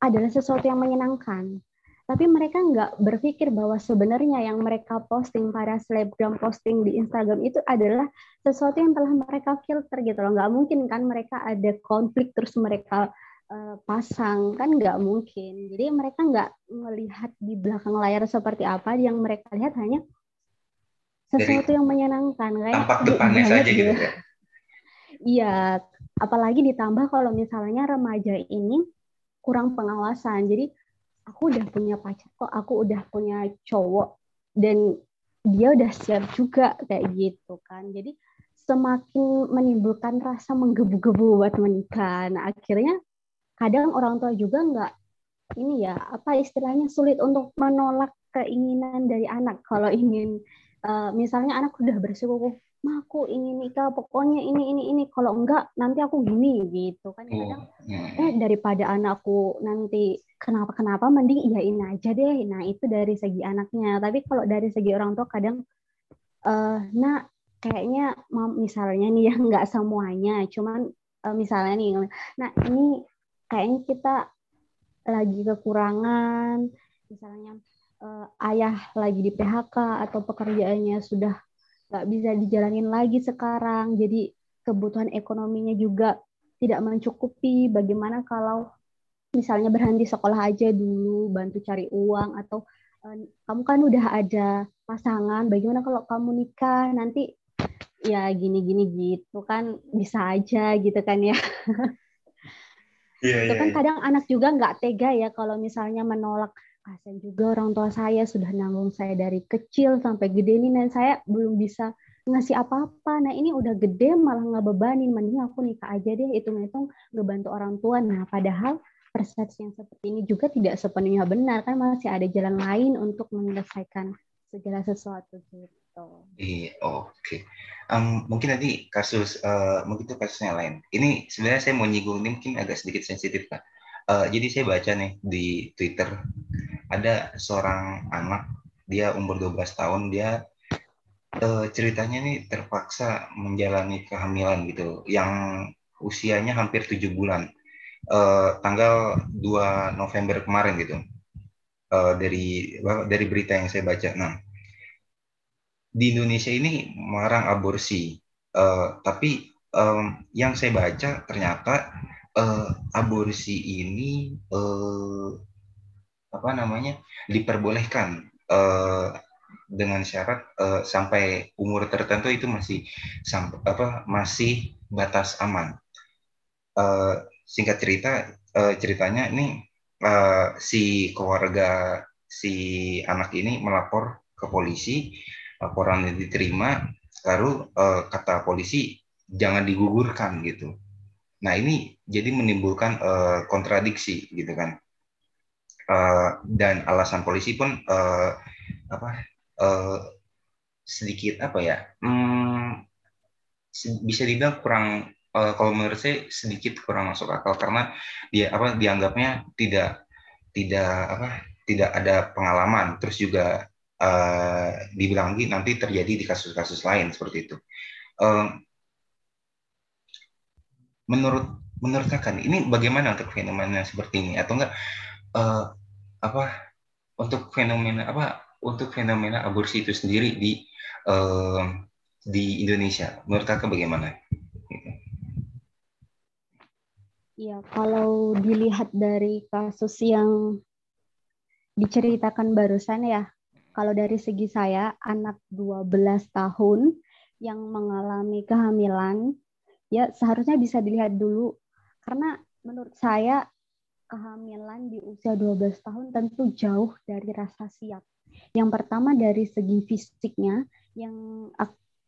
adalah 0.03 0.29
sesuatu 0.29 0.67
yang 0.67 0.83
menyenangkan 0.83 1.63
tapi 2.03 2.27
mereka 2.27 2.59
nggak 2.59 2.99
berpikir 2.99 3.55
bahwa 3.55 3.79
sebenarnya 3.79 4.43
yang 4.43 4.59
mereka 4.59 4.99
posting 5.07 5.55
para 5.55 5.79
selebgram 5.79 6.35
posting 6.35 6.83
di 6.83 6.99
Instagram 6.99 7.47
itu 7.47 7.63
adalah 7.63 8.11
sesuatu 8.43 8.83
yang 8.83 8.91
telah 8.91 9.13
mereka 9.15 9.57
filter 9.63 10.03
gitu 10.03 10.19
loh. 10.19 10.35
Nggak 10.35 10.51
mungkin 10.51 10.79
kan 10.91 11.07
mereka 11.07 11.41
ada 11.47 11.71
konflik 11.79 12.35
terus 12.35 12.59
mereka 12.59 13.15
uh, 13.49 13.79
pasang 13.87 14.59
kan 14.59 14.75
nggak 14.75 14.99
mungkin. 14.99 15.71
Jadi 15.71 15.85
mereka 15.95 16.21
nggak 16.27 16.51
melihat 16.75 17.31
di 17.39 17.55
belakang 17.55 17.95
layar 17.95 18.27
seperti 18.27 18.67
apa. 18.67 18.99
Yang 18.99 19.17
mereka 19.23 19.49
lihat 19.55 19.79
hanya 19.79 20.03
sesuatu 21.31 21.71
Dari 21.71 21.77
yang 21.79 21.87
menyenangkan 21.87 22.53
kayak 22.61 22.77
tampak 22.83 23.01
depannya 23.09 23.45
saja 23.47 23.71
gitu. 23.71 23.93
ya. 23.95 24.11
Iya 25.23 25.79
apalagi 26.19 26.67
ditambah 26.67 27.07
kalau 27.07 27.31
misalnya 27.31 27.87
remaja 27.87 28.35
ini 28.51 28.83
kurang 29.39 29.79
pengawasan. 29.79 30.51
Jadi 30.51 30.67
aku 31.27 31.53
udah 31.55 31.65
punya 31.71 31.97
pacar 31.99 32.29
kok 32.35 32.51
aku 32.51 32.87
udah 32.87 33.01
punya 33.09 33.47
cowok 33.67 34.19
dan 34.53 34.99
dia 35.43 35.75
udah 35.75 35.91
siap 35.91 36.31
juga 36.39 36.79
kayak 36.87 37.11
gitu 37.19 37.59
kan. 37.67 37.91
Jadi 37.91 38.15
semakin 38.63 39.51
menimbulkan 39.51 40.23
rasa 40.23 40.55
menggebu-gebu 40.55 41.43
buat 41.43 41.59
menikah. 41.59 42.31
Nah 42.31 42.51
akhirnya 42.55 43.03
kadang 43.59 43.91
orang 43.95 44.23
tua 44.23 44.33
juga 44.39 44.63
nggak 44.63 44.93
ini 45.59 45.85
ya 45.85 45.99
apa 45.99 46.39
istilahnya 46.39 46.89
sulit 46.89 47.19
untuk 47.19 47.53
menolak 47.59 48.15
keinginan 48.31 49.11
dari 49.11 49.27
anak. 49.27 49.67
Kalau 49.67 49.91
ingin 49.91 50.41
uh, 50.87 51.11
misalnya 51.11 51.59
anak 51.59 51.75
udah 51.77 51.99
bersikukuh 51.99 52.55
mah 52.83 53.07
aku 53.07 53.31
ingin 53.31 53.63
nikah 53.63 53.95
pokoknya 53.95 54.43
ini 54.43 54.75
ini 54.75 54.83
ini. 54.95 55.03
Kalau 55.11 55.39
enggak 55.39 55.71
nanti 55.79 56.03
aku 56.03 56.23
gini 56.27 56.67
gitu 56.71 57.15
kan. 57.15 57.31
Kadang 57.31 57.67
oh, 57.67 58.23
eh 58.23 58.31
daripada 58.39 58.91
anakku 58.91 59.63
nanti 59.63 60.19
kenapa 60.43 60.75
kenapa 60.75 61.07
mending 61.07 61.55
iyain 61.55 61.79
aja 61.95 62.11
deh. 62.11 62.43
Nah 62.51 62.67
itu 62.67 62.91
dari 62.91 63.15
segi 63.15 63.47
anaknya. 63.47 64.03
Tapi 64.03 64.27
kalau 64.27 64.43
dari 64.43 64.75
segi 64.75 64.91
orang 64.91 65.15
tua 65.15 65.31
kadang 65.31 65.63
uh, 66.43 66.79
nah 66.91 67.23
kayaknya 67.63 68.19
misalnya 68.59 69.07
nih 69.15 69.31
ya 69.31 69.35
nggak 69.47 69.71
semuanya. 69.71 70.43
Cuman 70.51 70.91
uh, 71.23 71.35
misalnya 71.39 71.79
nih 71.79 71.91
nah 72.35 72.51
ini 72.67 73.07
kayaknya 73.47 73.79
kita 73.87 74.15
lagi 75.07 75.41
kekurangan. 75.47 76.59
Misalnya 77.07 77.53
uh, 78.03 78.27
ayah 78.51 78.75
lagi 78.99 79.23
di 79.23 79.31
PHK 79.31 79.77
atau 80.11 80.27
pekerjaannya 80.27 80.99
sudah 80.99 81.39
nggak 81.95 82.07
bisa 82.11 82.31
dijalanin 82.35 82.91
lagi 82.91 83.23
sekarang. 83.23 83.95
Jadi 83.95 84.35
kebutuhan 84.67 85.07
ekonominya 85.15 85.79
juga 85.79 86.19
tidak 86.59 86.83
mencukupi. 86.83 87.71
Bagaimana 87.71 88.27
kalau 88.27 88.82
misalnya 89.33 89.73
berhenti 89.73 90.05
sekolah 90.05 90.53
aja 90.53 90.69
dulu 90.71 91.33
bantu 91.33 91.65
cari 91.65 91.89
uang 91.89 92.37
atau 92.37 92.69
e, 93.01 93.29
kamu 93.49 93.63
kan 93.65 93.81
udah 93.81 94.05
ada 94.13 94.49
pasangan 94.85 95.49
bagaimana 95.49 95.81
kalau 95.81 96.05
kamu 96.05 96.45
nikah 96.45 96.93
nanti 96.93 97.33
ya 98.05 98.29
gini-gini 98.35 98.85
gitu 98.93 99.41
kan 99.47 99.79
bisa 99.95 100.37
aja 100.37 100.77
gitu 100.77 101.01
kan 101.01 101.19
ya 101.25 101.37
yeah, 103.25 103.47
itu 103.49 103.53
yeah, 103.53 103.59
kan 103.59 103.69
yeah. 103.73 103.77
kadang 103.77 103.99
anak 104.05 104.25
juga 104.29 104.53
nggak 104.53 104.85
tega 104.85 105.11
ya 105.17 105.29
kalau 105.33 105.57
misalnya 105.57 106.05
menolak 106.05 106.53
kasian 106.83 107.23
juga 107.23 107.55
orang 107.55 107.71
tua 107.73 107.89
saya 107.95 108.27
sudah 108.27 108.51
nanggung 108.51 108.91
saya 108.91 109.15
dari 109.15 109.47
kecil 109.47 110.03
sampai 110.03 110.35
gede 110.35 110.59
ini 110.59 110.75
dan 110.75 110.91
saya 110.91 111.23
belum 111.31 111.55
bisa 111.55 111.95
ngasih 112.27 112.59
apa-apa. 112.59 113.23
Nah 113.23 113.33
ini 113.35 113.55
udah 113.55 113.79
gede 113.79 114.15
malah 114.19 114.43
nggak 114.43 114.67
bebanin, 114.67 115.15
mending 115.15 115.43
aku 115.43 115.63
nikah 115.63 115.95
aja 115.95 116.11
deh, 116.15 116.31
hitung-hitung 116.35 116.91
ngebantu 117.15 117.49
orang 117.55 117.79
tua. 117.79 118.03
Nah 118.03 118.27
padahal 118.27 118.83
persepsi 119.13 119.69
yang 119.69 119.77
seperti 119.77 120.05
ini 120.09 120.21
juga 120.25 120.49
tidak 120.49 120.81
sepenuhnya 120.81 121.29
benar 121.29 121.63
kan 121.63 121.77
masih 121.77 122.09
ada 122.09 122.25
jalan 122.27 122.57
lain 122.57 122.93
untuk 122.97 123.29
menyelesaikan 123.31 124.17
segala 124.49 124.81
sesuatu 124.85 125.41
gitu. 125.53 126.07
Iya, 126.41 126.73
oke. 126.81 127.13
Okay. 127.21 127.41
Um, 127.93 128.25
mungkin 128.29 128.57
nanti 128.57 128.89
kasus, 128.89 129.41
uh, 129.45 129.85
mungkin 129.85 130.09
itu 130.09 130.17
kasusnya 130.17 130.57
lain. 130.57 130.81
Ini 130.89 131.29
sebenarnya 131.29 131.61
saya 131.61 131.75
mau 131.77 131.85
nyinggung 131.85 132.25
ini 132.25 132.41
mungkin 132.41 132.57
agak 132.57 132.81
sedikit 132.81 133.05
sensitif 133.05 133.49
kan. 133.53 133.61
Uh, 134.09 134.27
jadi 134.33 134.47
saya 134.49 134.65
baca 134.65 134.91
nih 134.97 135.21
di 135.21 135.71
Twitter 135.77 136.09
ada 136.93 137.33
seorang 137.37 138.09
anak 138.13 138.51
dia 138.85 139.15
umur 139.17 139.41
12 139.41 139.57
tahun 139.79 140.03
dia 140.13 140.45
uh, 141.41 141.65
ceritanya 141.71 142.19
nih 142.21 142.51
terpaksa 142.51 143.33
menjalani 143.33 144.05
kehamilan 144.05 144.69
gitu 144.69 145.07
yang 145.07 145.31
usianya 146.03 146.53
hampir 146.59 146.83
tujuh 146.85 147.15
bulan 147.15 147.49
uh, 148.09 148.59
tanggal 148.65 149.21
2 149.31 149.99
November 149.99 150.43
kemarin 150.43 150.75
gitu. 150.81 150.97
Uh, 151.93 152.17
dari 152.17 152.81
dari 153.07 153.25
berita 153.29 153.53
yang 153.53 153.69
saya 153.69 153.85
baca. 153.85 154.11
Nah 154.17 154.33
di 155.93 156.17
Indonesia 156.17 156.49
ini 156.49 156.97
melarang 156.97 157.53
aborsi. 157.53 158.17
Uh, 158.53 159.01
tapi 159.05 159.53
um, 159.77 160.25
yang 160.33 160.57
saya 160.57 160.73
baca 160.73 161.25
ternyata 161.29 161.93
uh, 162.37 162.69
aborsi 162.97 163.85
ini 163.85 164.37
uh, 164.53 165.37
apa 166.33 166.51
namanya 166.57 166.97
diperbolehkan 167.29 168.33
uh, 168.49 169.13
dengan 169.69 170.05
syarat 170.05 170.49
uh, 170.61 170.81
sampai 170.85 171.53
umur 171.57 171.89
tertentu 171.89 172.29
itu 172.29 172.45
masih 172.49 172.85
sampai 173.25 173.61
apa 173.65 174.05
masih 174.09 174.77
batas 174.89 175.41
aman. 175.41 175.77
Uh, 176.73 177.21
singkat 177.53 177.77
cerita 177.77 178.33
uh, 178.57 178.73
ceritanya 178.81 179.29
ini 179.29 179.61
uh, 180.01 180.57
si 180.57 181.13
keluarga 181.13 182.01
si 182.25 182.55
anak 183.05 183.37
ini 183.37 183.61
melapor 183.61 184.25
ke 184.33 184.49
polisi, 184.49 185.13
laporan 185.61 186.17
diterima, 186.17 186.81
lalu 187.29 187.69
uh, 187.77 188.09
kata 188.09 188.41
polisi 188.41 188.97
jangan 189.29 189.69
digugurkan 189.69 190.41
gitu. 190.41 190.81
Nah 191.45 191.55
ini 191.61 191.93
jadi 192.09 192.33
menimbulkan 192.33 192.97
uh, 193.05 193.39
kontradiksi 193.53 194.33
gitu 194.33 194.57
kan 194.57 194.81
uh, 195.93 196.41
dan 196.47 196.87
alasan 196.87 197.27
polisi 197.27 197.59
pun 197.59 197.83
uh, 197.85 198.31
apa 198.89 199.11
uh, 199.61 199.99
sedikit 200.83 201.43
apa 201.43 201.59
ya 201.63 201.77
hmm, 202.03 202.87
bisa 204.07 204.23
dibilang 204.27 204.61
kurang 204.61 205.11
uh, 205.33 205.53
kalau 205.57 205.73
menurut 205.73 205.99
saya 205.99 206.29
sedikit 206.29 206.81
kurang 206.85 207.13
masuk 207.13 207.29
akal 207.33 207.57
karena 207.57 207.93
dia 208.29 208.53
apa 208.53 208.77
dianggapnya 208.77 209.49
tidak 209.57 210.05
tidak 210.53 210.93
apa 211.09 211.29
tidak 211.65 211.91
ada 211.97 212.15
pengalaman. 212.37 213.01
Terus 213.01 213.17
juga 213.19 213.47
uh, 213.99 214.71
dibilang 214.93 215.35
lagi 215.35 215.49
nanti 215.49 215.81
terjadi 215.81 216.13
di 216.21 216.25
kasus-kasus 216.29 216.85
lain 216.85 217.11
seperti 217.11 217.49
itu. 217.49 217.57
Uh, 218.21 218.53
menurut 221.09 221.59
menurut 221.83 222.07
kakak 222.07 222.39
ini 222.39 222.71
bagaimana 222.71 223.17
untuk 223.19 223.33
fenomena 223.33 223.83
seperti 223.83 224.23
ini? 224.23 224.33
Atau 224.39 224.61
enggak 224.61 224.73
uh, 225.35 225.75
apa 226.23 226.45
untuk 227.19 227.51
fenomena 227.51 228.07
apa 228.07 228.43
untuk 228.63 228.95
fenomena 228.95 229.43
aborsi 229.43 229.83
itu 229.83 229.91
sendiri 229.91 230.39
di 230.39 230.63
uh, 231.11 231.67
di 232.23 232.63
Indonesia 232.63 233.19
menurut 233.27 233.47
kakak 233.49 233.67
bagaimana? 233.67 234.22
Ya 237.37 237.65
kalau 237.73 238.37
dilihat 238.37 238.93
dari 238.93 239.49
kasus 239.49 240.05
yang 240.05 240.61
diceritakan 241.73 242.53
barusan 242.53 243.09
ya, 243.09 243.33
kalau 243.73 243.97
dari 243.97 244.21
segi 244.21 244.53
saya 244.53 244.93
anak 245.01 245.41
12 245.49 245.89
tahun 246.29 246.93
yang 247.41 247.59
mengalami 247.59 248.45
kehamilan 248.45 249.35
ya 249.89 250.13
seharusnya 250.15 250.61
bisa 250.61 250.79
dilihat 250.79 251.19
dulu 251.19 251.59
karena 252.07 252.39
menurut 252.63 252.95
saya 252.95 253.45
kehamilan 254.07 254.93
di 254.93 255.01
usia 255.01 255.33
12 255.33 255.81
tahun 255.81 256.13
tentu 256.13 256.53
jauh 256.53 256.93
dari 257.09 257.33
rasa 257.33 257.67
siap. 257.73 258.05
Yang 258.53 258.69
pertama 258.69 259.17
dari 259.17 259.49
segi 259.49 259.81
fisiknya 259.89 260.69
yang 260.93 261.49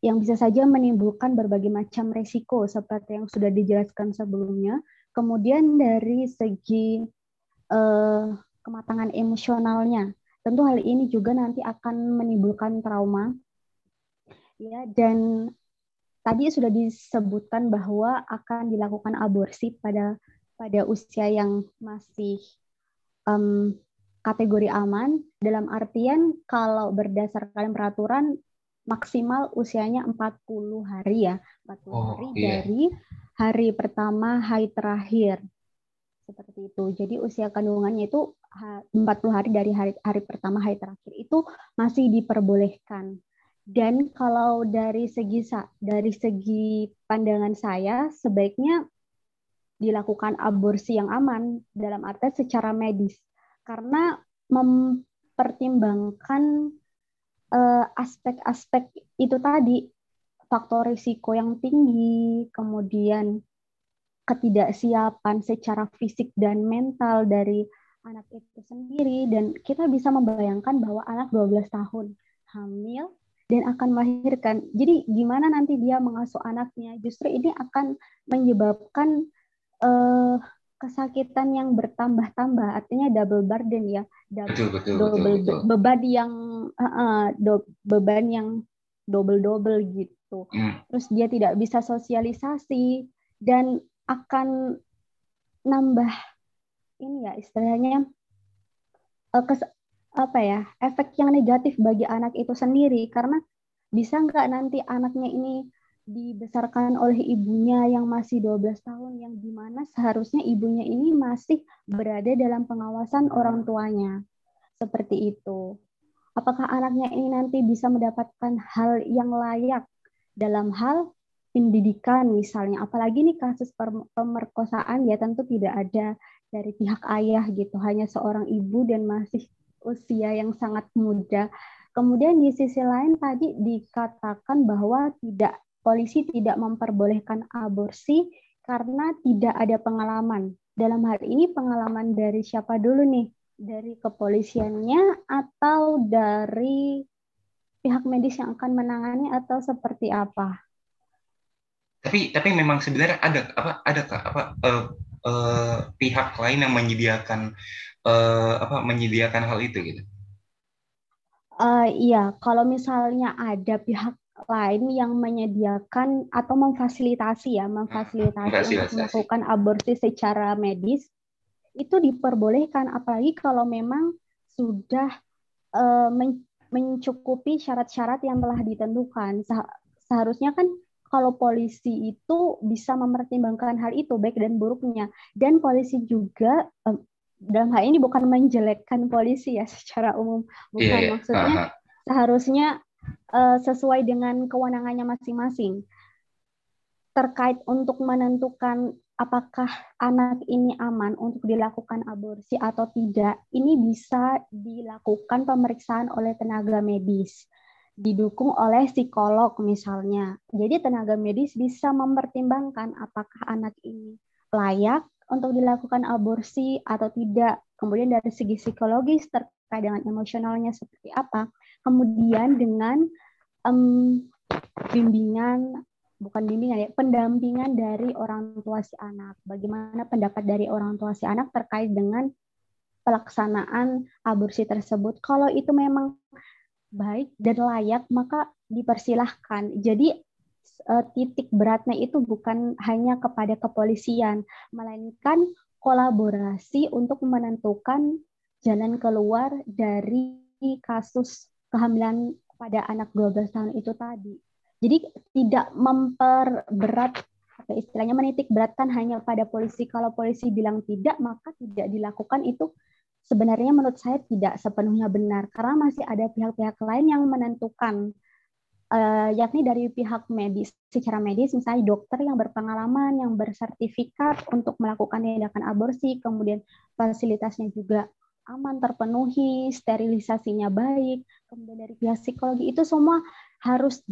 yang 0.04 0.20
bisa 0.20 0.36
saja 0.36 0.68
menimbulkan 0.68 1.32
berbagai 1.32 1.72
macam 1.72 2.12
resiko 2.12 2.68
seperti 2.68 3.16
yang 3.16 3.26
sudah 3.28 3.48
dijelaskan 3.48 4.12
sebelumnya. 4.12 4.84
Kemudian 5.14 5.78
dari 5.78 6.26
segi 6.26 7.00
eh, 7.70 8.24
kematangan 8.64 9.14
emosionalnya, 9.14 10.10
tentu 10.42 10.66
hal 10.66 10.82
ini 10.82 11.06
juga 11.06 11.32
nanti 11.32 11.62
akan 11.62 12.18
menimbulkan 12.18 12.82
trauma. 12.82 13.30
Ya, 14.58 14.86
dan 14.90 15.50
tadi 16.24 16.48
sudah 16.50 16.72
disebutkan 16.72 17.68
bahwa 17.68 18.24
akan 18.26 18.72
dilakukan 18.72 19.14
aborsi 19.18 19.76
pada 19.78 20.16
pada 20.54 20.86
usia 20.86 21.26
yang 21.28 21.66
masih 21.82 22.38
um, 23.26 23.74
kategori 24.24 24.72
aman 24.72 25.20
dalam 25.42 25.68
artian 25.68 26.32
kalau 26.48 26.94
berdasarkan 26.96 27.76
peraturan 27.76 28.40
maksimal 28.88 29.52
usianya 29.52 30.08
40 30.08 30.16
hari 30.84 31.28
ya 31.28 31.36
40 31.68 31.92
oh, 31.92 32.02
hari 32.16 32.26
iya. 32.36 32.64
dari 32.64 32.82
hari 33.34 33.74
pertama 33.74 34.38
haid 34.42 34.70
terakhir. 34.74 35.42
Seperti 36.24 36.72
itu. 36.72 36.84
Jadi 36.96 37.20
usia 37.20 37.52
kandungannya 37.52 38.08
itu 38.08 38.32
40 38.96 39.04
hari 39.28 39.50
dari 39.52 39.72
hari 39.74 39.92
hari 40.00 40.22
pertama 40.24 40.62
haid 40.62 40.80
terakhir 40.80 41.12
itu 41.12 41.44
masih 41.76 42.08
diperbolehkan. 42.08 43.20
Dan 43.64 44.12
kalau 44.12 44.64
dari 44.64 45.08
segi 45.08 45.44
dari 45.80 46.12
segi 46.12 46.88
pandangan 47.08 47.56
saya 47.56 48.12
sebaiknya 48.12 48.84
dilakukan 49.80 50.36
aborsi 50.38 50.96
yang 50.96 51.10
aman 51.10 51.60
dalam 51.74 52.04
arti 52.06 52.44
secara 52.44 52.72
medis. 52.72 53.18
Karena 53.64 54.16
mempertimbangkan 54.52 56.42
eh, 57.52 57.86
aspek-aspek 57.96 58.84
uh, 58.92 59.04
itu 59.16 59.36
tadi 59.40 59.88
faktor 60.54 60.94
risiko 60.94 61.34
yang 61.34 61.58
tinggi, 61.58 62.46
kemudian 62.54 63.42
ketidaksiapan 64.22 65.42
secara 65.42 65.90
fisik 65.98 66.30
dan 66.38 66.62
mental 66.62 67.26
dari 67.26 67.66
anak 68.06 68.22
itu 68.30 68.62
sendiri 68.62 69.26
dan 69.26 69.50
kita 69.66 69.90
bisa 69.90 70.14
membayangkan 70.14 70.78
bahwa 70.78 71.02
anak 71.10 71.34
12 71.34 71.66
tahun 71.66 72.14
hamil 72.54 73.10
dan 73.50 73.66
akan 73.66 73.88
melahirkan. 73.98 74.62
Jadi 74.70 75.10
gimana 75.10 75.50
nanti 75.50 75.74
dia 75.74 75.98
mengasuh 75.98 76.40
anaknya? 76.46 77.02
Justru 77.02 77.34
ini 77.34 77.50
akan 77.50 77.98
menyebabkan 78.30 79.26
uh, 79.82 80.38
kesakitan 80.78 81.50
yang 81.50 81.74
bertambah-tambah, 81.74 82.78
artinya 82.78 83.10
double 83.10 83.42
burden 83.42 83.84
ya, 83.90 84.02
double, 84.30 84.54
betul, 84.54 84.68
betul, 84.70 84.94
double 85.02 85.18
betul, 85.18 85.34
betul. 85.34 85.58
beban 85.66 86.00
yang 86.06 86.32
uh, 86.78 87.28
do, 87.42 87.66
beban 87.82 88.26
yang 88.30 88.48
double-double 89.08 89.80
gitu. 89.92 90.14
Hmm. 90.50 90.82
Terus 90.90 91.06
dia 91.14 91.26
tidak 91.30 91.52
bisa 91.54 91.78
sosialisasi 91.78 93.06
dan 93.38 93.78
akan 94.10 94.78
nambah 95.64 96.12
ini 97.00 97.24
ya 97.24 97.32
istilahnya 97.40 98.04
uh, 99.32 99.44
kes, 99.44 99.64
apa 100.14 100.38
ya 100.44 100.60
efek 100.78 101.16
yang 101.18 101.32
negatif 101.34 101.74
bagi 101.80 102.04
anak 102.06 102.36
itu 102.38 102.52
sendiri 102.52 103.08
karena 103.10 103.40
bisa 103.90 104.20
nggak 104.20 104.46
nanti 104.50 104.78
anaknya 104.84 105.30
ini 105.30 105.66
dibesarkan 106.04 107.00
oleh 107.00 107.16
ibunya 107.16 107.88
yang 107.88 108.04
masih 108.04 108.44
12 108.44 108.76
tahun 108.84 109.12
yang 109.24 109.34
di 109.40 109.48
mana 109.48 109.88
seharusnya 109.88 110.44
ibunya 110.44 110.84
ini 110.84 111.16
masih 111.16 111.64
berada 111.88 112.28
dalam 112.36 112.68
pengawasan 112.68 113.32
orang 113.32 113.64
tuanya. 113.64 114.20
Seperti 114.76 115.32
itu. 115.32 115.80
Apakah 116.36 116.68
anaknya 116.68 117.08
ini 117.08 117.32
nanti 117.32 117.64
bisa 117.64 117.88
mendapatkan 117.88 118.52
hal 118.60 119.00
yang 119.08 119.32
layak 119.32 119.88
dalam 120.34 120.70
hal 120.74 121.14
pendidikan 121.54 122.30
misalnya 122.34 122.82
apalagi 122.82 123.22
nih 123.22 123.38
kasus 123.38 123.70
pemerkosaan 124.14 125.06
ya 125.06 125.14
tentu 125.18 125.46
tidak 125.46 125.86
ada 125.86 126.18
dari 126.50 126.74
pihak 126.74 127.02
ayah 127.14 127.46
gitu 127.50 127.78
hanya 127.78 128.10
seorang 128.10 128.46
ibu 128.50 128.82
dan 128.86 129.06
masih 129.06 129.46
usia 129.86 130.34
yang 130.34 130.50
sangat 130.58 130.86
muda 130.98 131.46
kemudian 131.94 132.42
di 132.42 132.50
sisi 132.50 132.82
lain 132.82 133.14
tadi 133.18 133.54
dikatakan 133.54 134.66
bahwa 134.66 135.14
tidak 135.22 135.62
polisi 135.84 136.24
tidak 136.24 136.56
memperbolehkan 136.56 137.44
aborsi 137.52 138.32
karena 138.64 139.12
tidak 139.20 139.54
ada 139.54 139.76
pengalaman. 139.76 140.56
Dalam 140.74 141.04
hal 141.04 141.20
ini 141.22 141.52
pengalaman 141.52 142.16
dari 142.16 142.40
siapa 142.40 142.80
dulu 142.80 143.04
nih? 143.04 143.28
Dari 143.54 143.94
kepolisiannya 144.00 145.28
atau 145.28 146.02
dari 146.02 147.04
pihak 147.84 148.08
medis 148.08 148.40
yang 148.40 148.56
akan 148.56 148.72
menangani 148.72 149.28
atau 149.28 149.60
seperti 149.60 150.08
apa? 150.08 150.64
Tapi 152.00 152.32
tapi 152.32 152.56
memang 152.56 152.80
sebenarnya 152.80 153.20
ada 153.20 153.40
apa 153.52 153.72
ada 153.84 154.02
apa 154.08 154.42
uh, 154.64 154.84
uh, 155.28 155.78
pihak 156.00 156.40
lain 156.40 156.64
yang 156.64 156.72
menyediakan 156.72 157.52
uh, 158.08 158.54
apa 158.64 158.80
menyediakan 158.80 159.44
hal 159.44 159.60
itu 159.60 159.78
gitu? 159.84 160.02
Uh, 161.54 161.86
iya, 161.92 162.34
kalau 162.42 162.66
misalnya 162.66 163.36
ada 163.36 163.78
pihak 163.78 164.16
lain 164.50 164.90
yang 164.90 165.14
menyediakan 165.14 166.26
atau 166.34 166.58
memfasilitasi 166.58 167.62
ya, 167.62 167.70
memfasilitasi 167.70 168.72
untuk 168.74 168.96
melakukan 168.98 169.40
aborsi 169.46 169.94
secara 169.94 170.58
medis 170.58 171.06
itu 171.74 171.98
diperbolehkan 171.98 172.90
apalagi 172.90 173.34
kalau 173.34 173.66
memang 173.66 174.14
sudah 174.54 175.10
uh, 175.74 176.10
mencukupi 176.74 177.62
syarat-syarat 177.62 178.26
yang 178.26 178.42
telah 178.42 178.58
ditentukan. 178.58 179.46
Seharusnya 180.10 180.50
kan 180.58 180.66
kalau 181.06 181.38
polisi 181.38 182.10
itu 182.10 182.58
bisa 182.66 182.98
mempertimbangkan 182.98 183.78
hal 183.78 183.94
itu 183.94 184.18
baik 184.18 184.34
dan 184.34 184.58
buruknya 184.58 185.06
dan 185.38 185.62
polisi 185.62 186.02
juga 186.02 186.66
dalam 187.38 187.70
hal 187.70 187.86
ini 187.86 188.02
bukan 188.02 188.26
menjelekkan 188.26 189.06
polisi 189.06 189.54
ya 189.54 189.62
secara 189.70 190.18
umum 190.18 190.42
bukan 190.74 190.90
yeah, 190.90 191.02
yeah. 191.06 191.12
maksudnya 191.14 191.46
uh 191.46 191.54
-huh. 191.54 191.70
seharusnya 192.10 192.66
uh, 193.30 193.58
sesuai 193.60 194.06
dengan 194.06 194.46
kewenangannya 194.48 195.04
masing-masing. 195.04 195.84
Terkait 197.14 197.62
untuk 197.70 198.02
menentukan 198.02 198.98
apakah 199.24 199.66
anak 199.96 200.44
ini 200.44 200.76
aman 200.76 201.16
untuk 201.16 201.42
dilakukan 201.48 202.04
aborsi 202.04 202.60
atau 202.60 202.92
tidak, 202.92 203.40
ini 203.56 203.80
bisa 203.80 204.38
dilakukan 204.52 205.48
pemeriksaan 205.48 206.12
oleh 206.12 206.36
tenaga 206.36 206.84
medis, 206.84 207.48
didukung 207.96 208.52
oleh 208.52 208.84
psikolog 208.92 209.56
misalnya. 209.64 210.36
Jadi 210.52 210.84
tenaga 210.84 211.16
medis 211.16 211.56
bisa 211.56 211.90
mempertimbangkan 211.96 212.92
apakah 213.00 213.42
anak 213.48 213.72
ini 213.80 214.20
layak 214.52 215.08
untuk 215.32 215.56
dilakukan 215.56 216.04
aborsi 216.04 216.78
atau 216.84 217.08
tidak. 217.08 217.64
Kemudian 217.80 218.12
dari 218.12 218.28
segi 218.28 218.60
psikologis 218.60 219.26
terkait 219.32 219.82
dengan 219.82 220.04
emosionalnya 220.06 220.70
seperti 220.70 221.10
apa 221.10 221.50
kemudian 221.84 222.56
dengan 222.56 223.04
um, 223.68 224.24
bimbingan 224.90 225.84
bukan 226.24 226.48
bimbingan 226.48 226.80
ya 226.80 226.88
pendampingan 226.96 227.76
dari 227.76 228.16
orang 228.16 228.56
tua 228.64 228.80
si 228.80 228.96
anak. 228.96 229.36
Bagaimana 229.44 230.08
pendapat 230.08 230.42
dari 230.48 230.66
orang 230.72 230.96
tua 230.96 231.12
si 231.12 231.28
anak 231.28 231.52
terkait 231.52 231.92
dengan 231.92 232.32
pelaksanaan 233.04 234.08
aborsi 234.24 234.64
tersebut. 234.64 235.20
Kalau 235.20 235.52
itu 235.52 235.70
memang 235.76 236.16
baik 236.88 237.36
dan 237.36 237.60
layak 237.60 238.08
maka 238.08 238.48
dipersilahkan. 238.72 239.84
Jadi 239.84 240.16
uh, 240.88 241.04
titik 241.12 241.52
beratnya 241.52 242.00
itu 242.00 242.24
bukan 242.24 242.78
hanya 242.80 243.20
kepada 243.20 243.60
kepolisian 243.60 244.48
melainkan 244.72 245.52
kolaborasi 245.84 246.88
untuk 246.88 247.20
menentukan 247.20 248.16
jalan 248.64 248.96
keluar 248.96 249.52
dari 249.68 250.40
kasus 250.80 251.52
kehamilan 251.68 252.32
pada 252.56 252.88
anak 252.88 253.12
12 253.12 253.52
tahun 253.52 253.70
itu 253.76 253.92
tadi. 253.92 254.34
Jadi 254.84 254.96
tidak 255.32 255.72
memperberat 255.72 257.16
apa 257.64 257.72
istilahnya 257.80 258.12
menitik 258.12 258.52
beratkan 258.52 258.92
hanya 258.92 259.24
pada 259.24 259.48
polisi. 259.48 259.88
Kalau 259.88 260.12
polisi 260.12 260.52
bilang 260.52 260.84
tidak, 260.84 261.16
maka 261.16 261.56
tidak 261.56 261.88
dilakukan. 261.88 262.44
Itu 262.44 262.76
sebenarnya 263.24 263.72
menurut 263.72 263.96
saya 263.96 264.20
tidak 264.28 264.60
sepenuhnya 264.60 265.08
benar. 265.08 265.48
Karena 265.48 265.88
masih 265.88 266.04
ada 266.04 266.28
pihak-pihak 266.28 266.76
lain 266.84 267.06
yang 267.08 267.24
menentukan 267.24 268.12
uh, 268.92 269.30
yakni 269.32 269.64
dari 269.64 269.88
pihak 269.88 270.28
medis. 270.28 270.76
Secara 270.92 271.16
medis 271.16 271.56
misalnya 271.56 271.96
dokter 271.96 272.20
yang 272.20 272.36
berpengalaman 272.36 273.24
yang 273.24 273.32
bersertifikat 273.40 274.44
untuk 274.52 274.76
melakukan 274.76 275.24
tindakan 275.24 275.64
aborsi 275.64 276.20
kemudian 276.20 276.60
fasilitasnya 277.00 277.72
juga 277.72 278.04
aman 278.44 278.76
terpenuhi, 278.76 279.72
sterilisasinya 279.72 280.68
baik, 280.68 281.24
kemudian 281.48 281.80
dari 281.80 281.94
pihak 281.96 282.20
psikologi. 282.20 282.68
Itu 282.68 282.84
semua 282.84 283.24
harus 283.64 284.04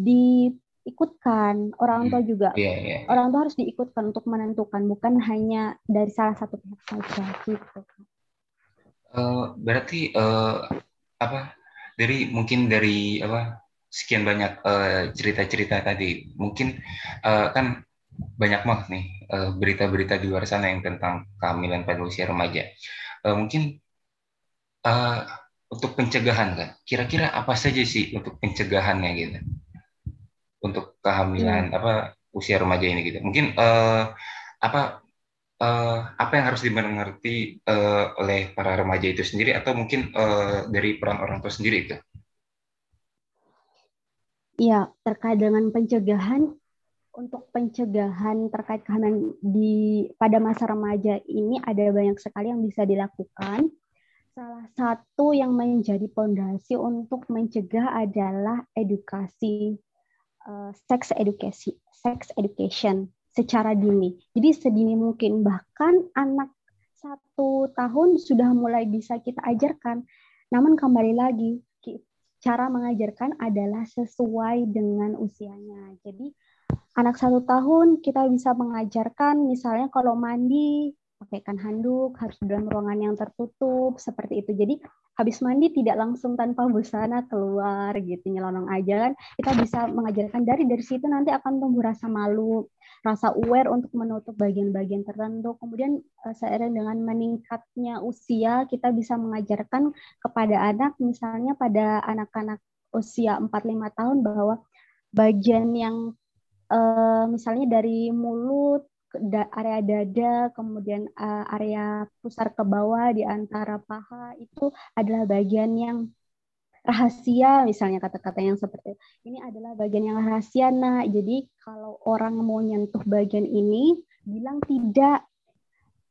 diikutkan. 0.83 1.79
Orang 1.79 2.11
tua 2.11 2.21
hmm, 2.21 2.29
juga, 2.29 2.51
yeah, 2.59 2.77
yeah. 2.79 3.01
orang 3.07 3.31
tua 3.31 3.47
harus 3.47 3.57
diikutkan 3.57 4.11
untuk 4.11 4.27
menentukan, 4.27 4.83
bukan 4.91 5.23
hanya 5.23 5.79
dari 5.87 6.11
salah 6.11 6.35
satu 6.35 6.59
pihak 6.59 6.81
saja 6.85 7.25
gitu. 7.47 7.81
Uh, 9.15 9.55
berarti 9.57 10.11
uh, 10.13 10.67
apa? 11.23 11.55
Dari 11.95 12.29
mungkin 12.31 12.67
dari 12.67 13.23
apa? 13.23 13.63
Sekian 13.93 14.25
banyak 14.25 14.65
cerita-cerita 15.13 15.81
uh, 15.81 15.85
tadi, 15.85 16.33
mungkin 16.41 16.81
uh, 17.29 17.53
kan 17.53 17.85
banyak 18.41 18.65
banget 18.65 18.87
nih 18.89 19.05
berita-berita 19.61 20.17
uh, 20.17 20.21
di 20.21 20.27
luar 20.33 20.49
sana 20.49 20.73
yang 20.73 20.81
tentang 20.81 21.29
kehamilan 21.37 21.85
pada 21.85 22.01
usia 22.01 22.25
remaja. 22.25 22.73
Uh, 23.21 23.37
mungkin 23.37 23.77
uh, 24.89 25.29
untuk 25.73 25.97
pencegahan 25.97 26.53
kan 26.53 26.69
kira-kira 26.85 27.33
apa 27.33 27.57
saja 27.57 27.81
sih 27.87 28.13
untuk 28.13 28.37
pencegahannya 28.43 29.11
gitu 29.17 29.39
untuk 30.63 30.99
kehamilan 31.03 31.71
hmm. 31.71 31.79
apa 31.79 31.93
usia 32.33 32.57
remaja 32.57 32.87
ini 32.89 33.01
gitu 33.05 33.19
mungkin 33.21 33.53
uh, 33.59 34.15
apa 34.63 35.03
uh, 35.61 35.99
apa 36.17 36.33
yang 36.33 36.47
harus 36.49 36.63
dimengerti 36.65 37.61
uh, 37.69 38.17
oleh 38.17 38.55
para 38.57 38.79
remaja 38.79 39.11
itu 39.11 39.27
sendiri 39.27 39.53
atau 39.53 39.77
mungkin 39.77 40.15
uh, 40.15 40.71
dari 40.73 40.97
peran 40.97 41.21
orang 41.21 41.45
tua 41.45 41.53
sendiri 41.53 41.79
itu 41.85 41.97
Iya, 44.63 44.93
terkait 45.03 45.43
dengan 45.43 45.75
pencegahan, 45.75 46.55
untuk 47.13 47.51
pencegahan 47.53 48.49
terkait 48.49 48.87
kehamilan 48.87 49.37
di 49.43 50.07
pada 50.17 50.41
masa 50.41 50.65
remaja 50.71 51.21
ini 51.29 51.61
ada 51.61 51.93
banyak 51.93 52.17
sekali 52.17 52.53
yang 52.53 52.63
bisa 52.65 52.87
dilakukan. 52.87 53.69
Salah 54.33 54.67
satu 54.73 55.37
yang 55.37 55.53
menjadi 55.53 56.09
pondasi 56.09 56.73
untuk 56.79 57.29
mencegah 57.29 58.01
adalah 58.01 58.65
edukasi 58.73 59.77
uh, 60.49 60.71
sex 60.89 61.13
education, 61.15 61.77
sex 61.91 62.33
education 62.39 63.11
secara 63.33 63.73
dini. 63.73 64.17
Jadi 64.37 64.49
sedini 64.53 64.95
mungkin 64.95 65.45
bahkan 65.45 66.07
anak 66.15 66.53
satu 66.97 67.71
tahun 67.75 68.21
sudah 68.23 68.55
mulai 68.55 68.87
bisa 68.87 69.19
kita 69.19 69.43
ajarkan. 69.43 70.07
Namun 70.53 70.77
kembali 70.77 71.13
lagi 71.17 71.63
cara 72.43 72.67
mengajarkan 72.67 73.39
adalah 73.39 73.87
sesuai 73.87 74.67
dengan 74.67 75.15
usianya. 75.15 75.95
Jadi 76.03 76.35
anak 76.99 77.15
satu 77.15 77.47
tahun 77.47 78.03
kita 78.03 78.27
bisa 78.27 78.53
mengajarkan 78.59 79.47
misalnya 79.47 79.87
kalau 79.95 80.19
mandi 80.19 80.91
pakaikan 81.23 81.55
handuk, 81.63 82.19
harus 82.19 82.35
dalam 82.43 82.67
ruangan 82.67 82.99
yang 82.99 83.15
tertutup, 83.15 83.97
seperti 84.03 84.43
itu. 84.43 84.51
Jadi 84.53 84.75
habis 85.15 85.39
mandi 85.45 85.71
tidak 85.71 86.01
langsung 86.01 86.35
tanpa 86.35 86.67
busana 86.67 87.23
keluar 87.31 87.95
gitu 88.03 88.27
nyelonong 88.27 88.67
aja 88.73 89.09
kan. 89.09 89.13
Kita 89.39 89.51
bisa 89.55 89.79
mengajarkan 89.87 90.43
dari 90.43 90.67
dari 90.67 90.83
situ 90.83 91.07
nanti 91.07 91.31
akan 91.31 91.63
tumbuh 91.63 91.85
rasa 91.85 92.11
malu, 92.11 92.67
rasa 93.07 93.31
aware 93.33 93.71
untuk 93.71 93.95
menutup 93.95 94.35
bagian-bagian 94.35 95.07
tertentu. 95.07 95.55
Kemudian 95.63 96.03
eh, 96.03 96.35
seiring 96.35 96.75
dengan 96.75 96.99
meningkatnya 97.07 98.03
usia, 98.03 98.67
kita 98.67 98.91
bisa 98.91 99.15
mengajarkan 99.15 99.95
kepada 100.19 100.57
anak 100.67 100.99
misalnya 100.99 101.55
pada 101.55 102.03
anak-anak 102.03 102.59
usia 102.93 103.41
4 103.41 103.49
5 103.49 103.99
tahun 103.99 104.19
bahwa 104.21 104.61
bagian 105.13 105.73
yang 105.77 105.97
uh, 106.73 107.25
misalnya 107.29 107.81
dari 107.81 108.09
mulut 108.13 108.89
area 109.57 109.79
dada, 109.85 110.35
kemudian 110.57 111.09
uh, 111.17 111.45
area 111.57 112.09
pusar 112.25 112.53
ke 112.53 112.65
bawah 112.65 113.13
di 113.13 113.23
antara 113.27 113.79
paha 113.81 114.37
itu 114.41 114.73
adalah 114.97 115.29
bagian 115.29 115.73
yang 115.77 115.99
rahasia 116.83 117.63
misalnya 117.63 118.03
kata-kata 118.03 118.43
yang 118.43 118.59
seperti 118.59 118.99
ini 119.23 119.39
adalah 119.39 119.79
bagian 119.79 120.03
yang 120.03 120.19
rahasia 120.19 120.75
nah 120.75 121.07
jadi 121.07 121.47
kalau 121.63 122.03
orang 122.03 122.35
mau 122.43 122.59
nyentuh 122.59 123.03
bagian 123.07 123.47
ini 123.47 124.03
bilang 124.27 124.63
tidak. 124.63 125.27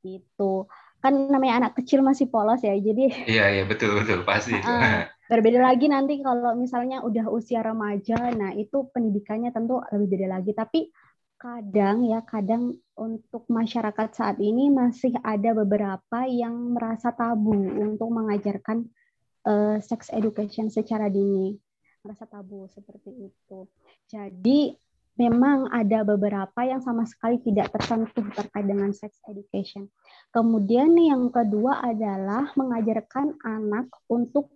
Itu 0.02 0.68
kan 1.02 1.18
namanya 1.18 1.66
anak 1.66 1.82
kecil 1.82 2.06
masih 2.06 2.30
polos 2.30 2.62
ya 2.62 2.78
jadi 2.78 3.10
iya 3.34 3.46
iya 3.58 3.64
betul 3.66 3.98
betul. 3.98 4.22
Pasti 4.24 4.54
itu. 4.58 4.66
Uh, 4.66 5.06
berbeda 5.32 5.60
lagi 5.64 5.90
nanti 5.90 6.20
kalau 6.22 6.54
misalnya 6.54 7.02
udah 7.02 7.32
usia 7.32 7.64
remaja 7.64 8.30
nah 8.36 8.52
itu 8.54 8.86
pendidikannya 8.92 9.50
tentu 9.52 9.82
lebih 9.92 10.08
beda 10.18 10.28
lagi. 10.40 10.52
Tapi 10.54 10.88
kadang 11.42 12.06
ya 12.06 12.22
kadang 12.22 12.78
untuk 12.94 13.50
masyarakat 13.50 14.14
saat 14.14 14.38
ini 14.38 14.70
masih 14.70 15.18
ada 15.26 15.58
beberapa 15.58 16.30
yang 16.30 16.78
merasa 16.78 17.10
tabu 17.10 17.58
untuk 17.58 18.14
mengajarkan 18.14 18.86
uh, 19.50 19.82
sex 19.82 20.14
education 20.14 20.70
secara 20.70 21.10
dini. 21.10 21.58
Merasa 22.06 22.30
tabu 22.30 22.70
seperti 22.70 23.34
itu. 23.34 23.66
Jadi 24.06 24.78
memang 25.18 25.74
ada 25.74 26.06
beberapa 26.06 26.62
yang 26.62 26.78
sama 26.86 27.10
sekali 27.10 27.42
tidak 27.42 27.74
tersentuh 27.74 28.26
terkait 28.38 28.70
dengan 28.70 28.94
sex 28.94 29.18
education. 29.26 29.90
Kemudian 30.30 30.94
yang 30.94 31.34
kedua 31.34 31.82
adalah 31.82 32.54
mengajarkan 32.54 33.42
anak 33.42 33.90
untuk 34.06 34.54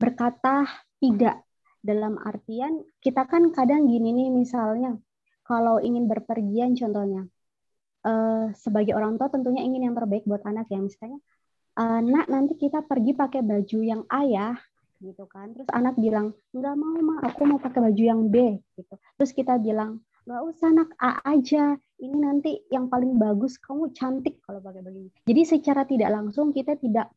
berkata 0.00 0.64
tidak. 0.96 1.44
Dalam 1.82 2.14
artian 2.22 2.78
kita 3.02 3.26
kan 3.26 3.50
kadang 3.50 3.90
gini 3.90 4.14
nih 4.14 4.30
misalnya 4.30 4.94
kalau 5.42 5.82
ingin 5.82 6.06
berpergian 6.06 6.78
contohnya 6.78 7.26
uh, 8.06 8.50
sebagai 8.54 8.94
orang 8.94 9.18
tua 9.18 9.28
tentunya 9.28 9.62
ingin 9.62 9.90
yang 9.90 9.94
terbaik 9.94 10.22
buat 10.26 10.42
anak 10.46 10.70
ya 10.70 10.78
misalnya 10.78 11.18
uh, 11.78 12.00
nanti 12.04 12.54
kita 12.58 12.84
pergi 12.84 13.12
pakai 13.16 13.40
baju 13.40 13.78
yang 13.80 14.02
ayah 14.12 14.56
gitu 15.02 15.26
kan. 15.26 15.50
Terus 15.52 15.68
anak 15.74 15.98
bilang 15.98 16.32
nggak 16.54 16.74
mau 16.78 16.96
ma 17.02 17.14
aku 17.26 17.42
mau 17.44 17.58
pakai 17.58 17.90
baju 17.90 18.02
yang 18.02 18.30
B 18.30 18.62
gitu. 18.78 18.94
Terus 19.18 19.30
kita 19.34 19.58
bilang 19.58 20.00
nggak 20.22 20.42
usah 20.54 20.70
nak 20.70 20.90
A 21.02 21.18
aja 21.34 21.74
ini 21.98 22.16
nanti 22.22 22.62
yang 22.70 22.86
paling 22.86 23.18
bagus 23.18 23.58
kamu 23.58 23.90
cantik 23.90 24.38
kalau 24.46 24.62
pakai 24.62 24.80
baju. 24.86 25.10
Jadi 25.26 25.42
secara 25.42 25.82
tidak 25.82 26.10
langsung 26.14 26.54
kita 26.54 26.78
tidak 26.78 27.10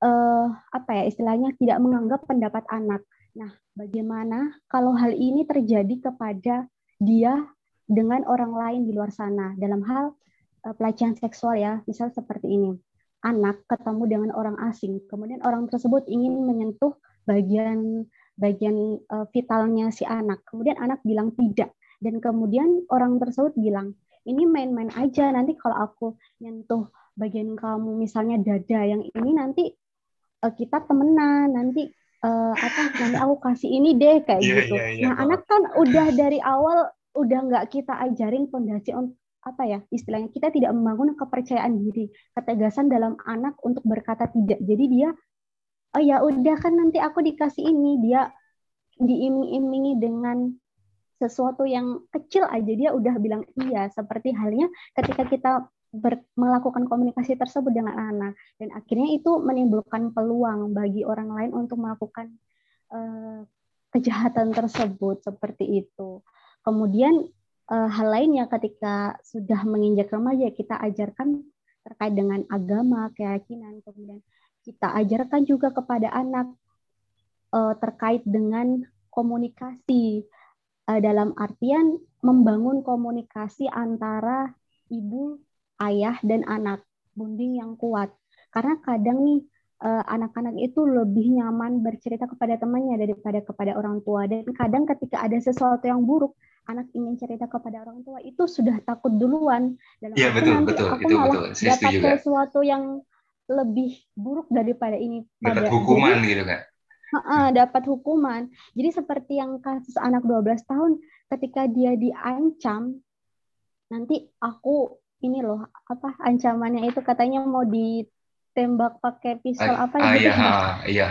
uh, 0.00 0.46
apa 0.70 0.90
ya 1.02 1.04
istilahnya 1.10 1.50
tidak 1.58 1.82
menganggap 1.82 2.22
pendapat 2.24 2.62
anak. 2.70 3.02
Nah 3.34 3.50
bagaimana 3.74 4.54
kalau 4.70 4.94
hal 4.94 5.10
ini 5.10 5.42
terjadi 5.42 6.10
kepada 6.10 6.70
dia 7.00 7.48
dengan 7.88 8.22
orang 8.28 8.52
lain 8.52 8.80
di 8.86 8.92
luar 8.92 9.10
sana. 9.10 9.56
Dalam 9.56 9.82
hal 9.88 10.14
uh, 10.68 10.74
pelecehan 10.76 11.16
seksual 11.16 11.56
ya, 11.56 11.80
misal 11.88 12.12
seperti 12.12 12.52
ini. 12.52 12.76
Anak 13.20 13.64
ketemu 13.68 14.04
dengan 14.08 14.30
orang 14.32 14.56
asing, 14.68 15.04
kemudian 15.08 15.44
orang 15.44 15.68
tersebut 15.68 16.08
ingin 16.08 16.40
menyentuh 16.40 16.96
bagian 17.28 18.08
bagian 18.40 18.96
uh, 19.12 19.28
vitalnya 19.28 19.92
si 19.92 20.08
anak. 20.08 20.40
Kemudian 20.48 20.80
anak 20.80 21.04
bilang 21.04 21.32
tidak. 21.36 21.76
Dan 22.00 22.16
kemudian 22.24 22.88
orang 22.88 23.20
tersebut 23.20 23.52
bilang, 23.60 23.92
"Ini 24.24 24.48
main-main 24.48 24.88
aja, 24.96 25.28
nanti 25.28 25.52
kalau 25.60 25.76
aku 25.84 26.06
nyentuh 26.40 26.88
bagian 27.12 27.52
kamu 27.52 28.00
misalnya 28.00 28.40
dada 28.40 28.80
yang 28.88 29.04
ini 29.04 29.30
nanti 29.36 29.68
uh, 30.40 30.52
kita 30.56 30.88
temenan, 30.88 31.52
nanti 31.52 31.92
uh, 32.24 32.54
apa 32.54 32.82
nanti 32.96 33.16
aku 33.16 33.34
kasih 33.40 33.70
ini 33.70 33.96
deh 33.96 34.24
kayak 34.24 34.42
yeah, 34.44 34.56
gitu. 34.64 34.74
Yeah, 34.76 34.90
yeah, 34.96 35.12
nah, 35.12 35.24
anak 35.24 35.44
kan 35.48 35.62
udah 35.76 36.06
dari 36.14 36.38
awal 36.40 36.92
udah 37.16 37.38
nggak 37.50 37.64
kita 37.74 37.92
ajarin 38.06 38.46
fondasi 38.48 38.94
untuk 38.94 39.18
apa 39.40 39.64
ya 39.64 39.78
istilahnya 39.88 40.28
kita 40.28 40.52
tidak 40.52 40.76
membangun 40.76 41.16
kepercayaan 41.16 41.80
diri 41.80 42.12
ketegasan 42.36 42.92
dalam 42.92 43.16
anak 43.24 43.56
untuk 43.64 43.80
berkata 43.88 44.28
tidak. 44.28 44.60
Jadi 44.60 44.84
dia 44.92 45.08
oh 45.96 46.02
ya 46.02 46.20
udah 46.20 46.56
kan 46.60 46.76
nanti 46.76 47.00
aku 47.00 47.24
dikasih 47.24 47.64
ini. 47.64 48.04
Dia 48.04 48.28
diiming-imingi 49.00 49.96
dengan 49.96 50.52
sesuatu 51.16 51.64
yang 51.64 52.04
kecil 52.12 52.44
aja. 52.44 52.72
Dia 52.76 52.90
udah 52.92 53.16
bilang 53.16 53.48
iya 53.56 53.88
seperti 53.88 54.36
halnya 54.36 54.68
ketika 54.92 55.24
kita 55.24 55.50
ber, 55.90 56.22
melakukan 56.38 56.86
komunikasi 56.86 57.34
tersebut 57.34 57.74
dengan 57.74 57.98
anak 57.98 58.32
dan 58.62 58.70
akhirnya 58.74 59.10
itu 59.18 59.42
menimbulkan 59.42 60.14
peluang 60.14 60.70
bagi 60.70 61.02
orang 61.02 61.34
lain 61.34 61.50
untuk 61.54 61.82
melakukan 61.82 62.30
uh, 62.94 63.42
kejahatan 63.90 64.54
tersebut 64.54 65.26
seperti 65.26 65.82
itu. 65.82 66.22
Kemudian 66.62 67.26
uh, 67.70 67.88
hal 67.90 68.06
lainnya 68.06 68.46
ketika 68.46 69.18
sudah 69.26 69.66
menginjak 69.66 70.14
remaja 70.14 70.46
kita 70.54 70.78
ajarkan 70.78 71.42
terkait 71.82 72.14
dengan 72.14 72.46
agama, 72.52 73.10
keyakinan, 73.16 73.82
kemudian 73.82 74.22
kita 74.62 74.94
ajarkan 74.94 75.42
juga 75.48 75.74
kepada 75.74 76.12
anak 76.14 76.52
uh, 77.50 77.74
terkait 77.78 78.22
dengan 78.22 78.86
komunikasi 79.10 80.22
dalam 80.90 81.30
artian 81.38 82.02
membangun 82.18 82.82
komunikasi 82.82 83.70
antara 83.70 84.50
ibu 84.90 85.38
ayah 85.82 86.16
dan 86.22 86.44
anak, 86.46 86.84
bonding 87.16 87.58
yang 87.58 87.74
kuat. 87.80 88.12
Karena 88.52 88.76
kadang 88.82 89.24
nih 89.24 89.40
eh, 89.80 90.04
anak-anak 90.06 90.56
itu 90.60 90.80
lebih 90.84 91.40
nyaman 91.40 91.80
bercerita 91.80 92.28
kepada 92.28 92.60
temannya 92.60 93.00
daripada 93.00 93.40
kepada 93.40 93.72
orang 93.76 94.04
tua. 94.04 94.28
Dan 94.28 94.50
kadang 94.52 94.84
ketika 94.84 95.24
ada 95.24 95.38
sesuatu 95.40 95.88
yang 95.88 96.04
buruk, 96.04 96.36
anak 96.68 96.86
ingin 96.94 97.16
cerita 97.16 97.50
kepada 97.50 97.82
orang 97.82 98.04
tua 98.06 98.20
itu 98.22 98.44
sudah 98.44 98.78
takut 98.84 99.10
duluan. 99.14 99.74
Iya 100.02 100.30
betul 100.30 100.62
betul 100.68 100.86
aku 100.92 101.08
itu 101.08 101.16
malah 101.16 101.34
betul. 101.34 101.44
Saya 101.56 101.74
dapat 101.80 102.20
sesuatu 102.20 102.60
yang 102.62 103.02
lebih 103.50 103.98
buruk 104.14 104.46
daripada 104.52 104.94
ini. 104.94 105.26
Dapat 105.42 105.66
hukuman 105.72 106.22
jadi, 106.22 106.30
gitu 106.30 106.42
kan? 106.46 106.60
Uh, 107.10 107.48
dapat 107.50 107.82
hukuman. 107.90 108.42
Jadi 108.78 108.90
seperti 108.94 109.42
yang 109.42 109.58
kasus 109.58 109.98
anak 109.98 110.22
12 110.22 110.62
tahun 110.62 111.02
ketika 111.34 111.66
dia 111.66 111.98
diancam 111.98 113.02
nanti 113.90 114.30
aku 114.38 114.99
ini 115.20 115.44
loh 115.44 115.68
apa 115.88 116.16
ancamannya 116.24 116.88
itu 116.88 117.00
katanya 117.04 117.44
mau 117.44 117.64
ditembak 117.64 119.00
pakai 119.04 119.40
pistol 119.40 119.72
apa 119.72 119.96
ah, 120.00 120.14
gitu. 120.16 120.28
Iya, 120.28 120.50
iya. 120.92 121.08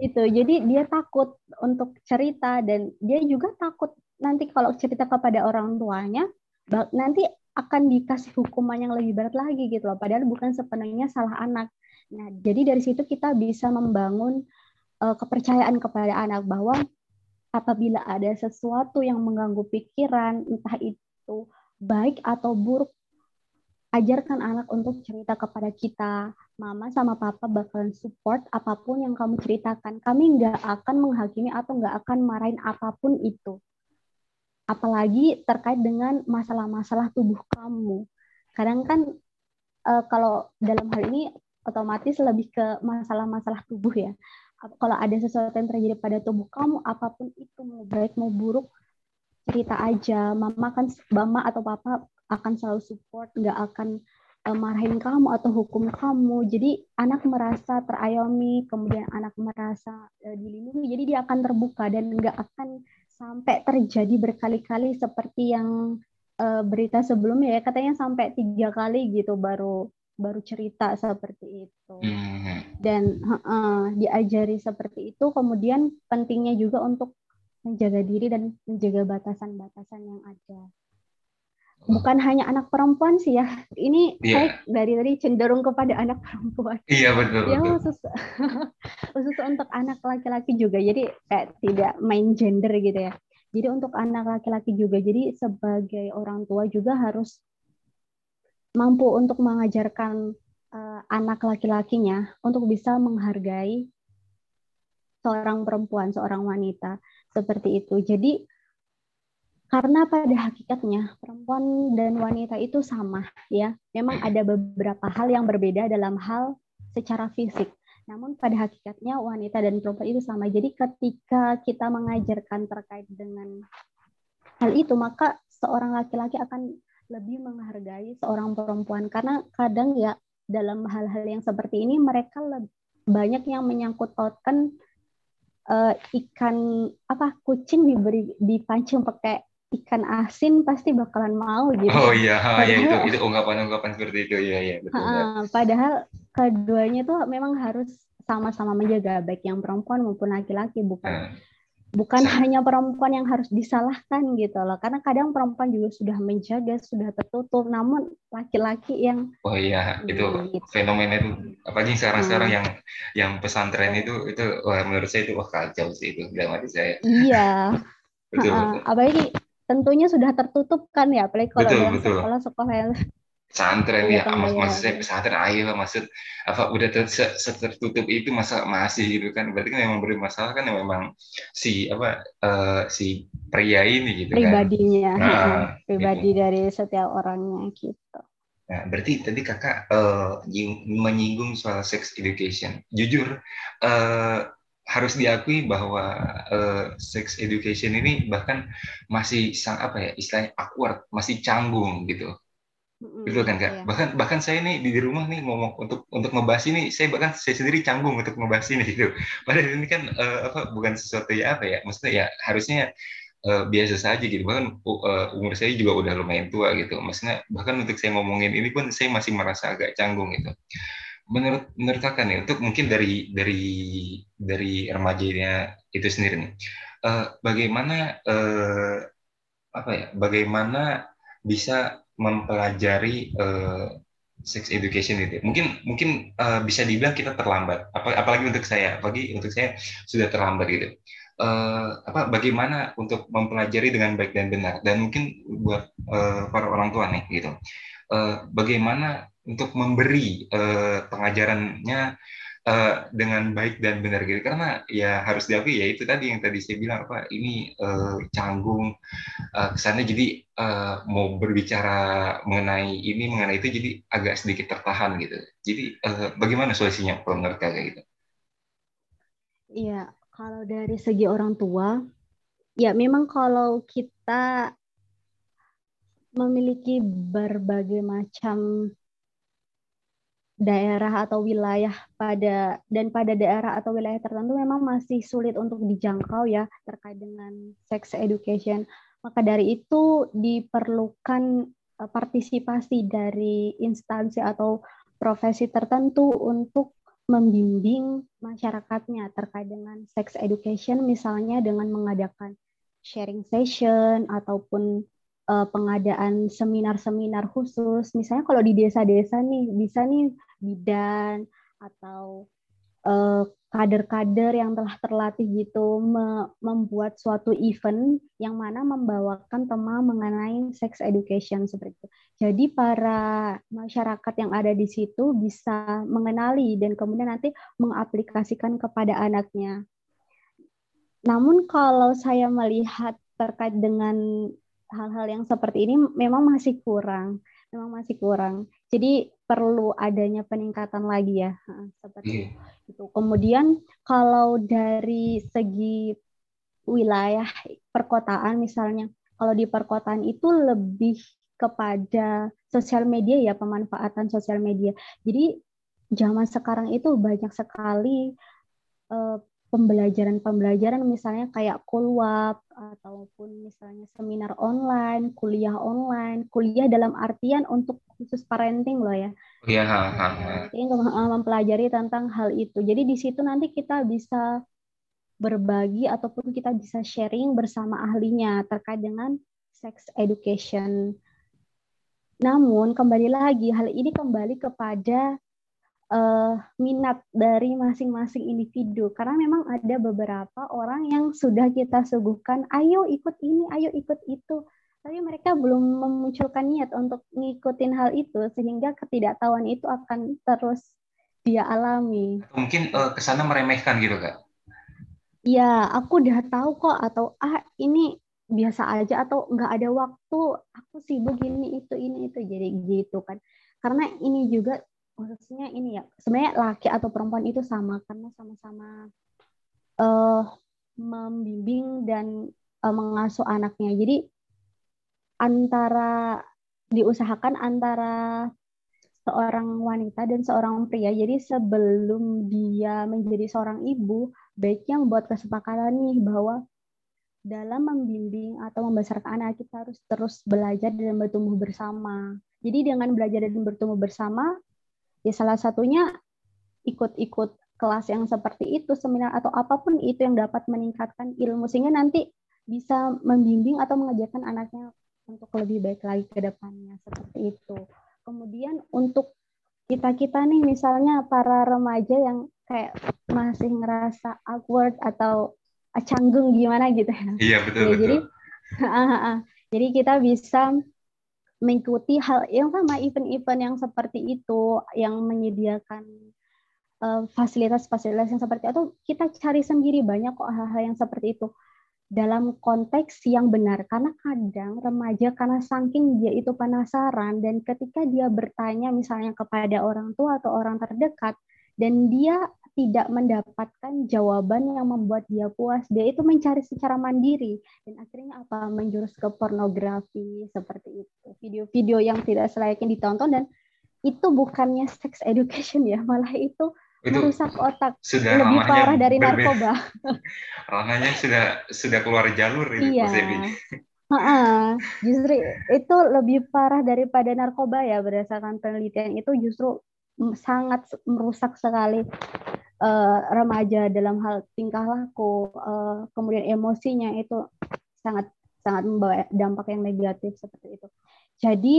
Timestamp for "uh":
15.02-15.16, 39.88-40.02, 54.48-54.56, 60.24-60.36, 66.38-66.62, 73.22-73.90, 100.72-101.00, 135.72-135.96, 182.44-182.82, 189.88-190.44, 193.80-194.40, 196.48-196.84, 210.08-210.38, 213.44-213.68, 214.88-215.36, 227.04-227.36, 228.24-228.96, 233.38-233.94, 236.38-236.62, 241.38-242.02, 246.10-246.50, 248.10-248.48, 250.52-251.08, 252.68-252.94, 257.80-258.20, 259.56-259.68, 260.60-260.94, 266.04-266.28, 305.48-305.66, 359.10-359.40, 386.12-386.56, 402.92-403.14, 419.98-420.46, 422.86-422.94, 478.30-478.32, 522.82-523.18, 525.54-526.06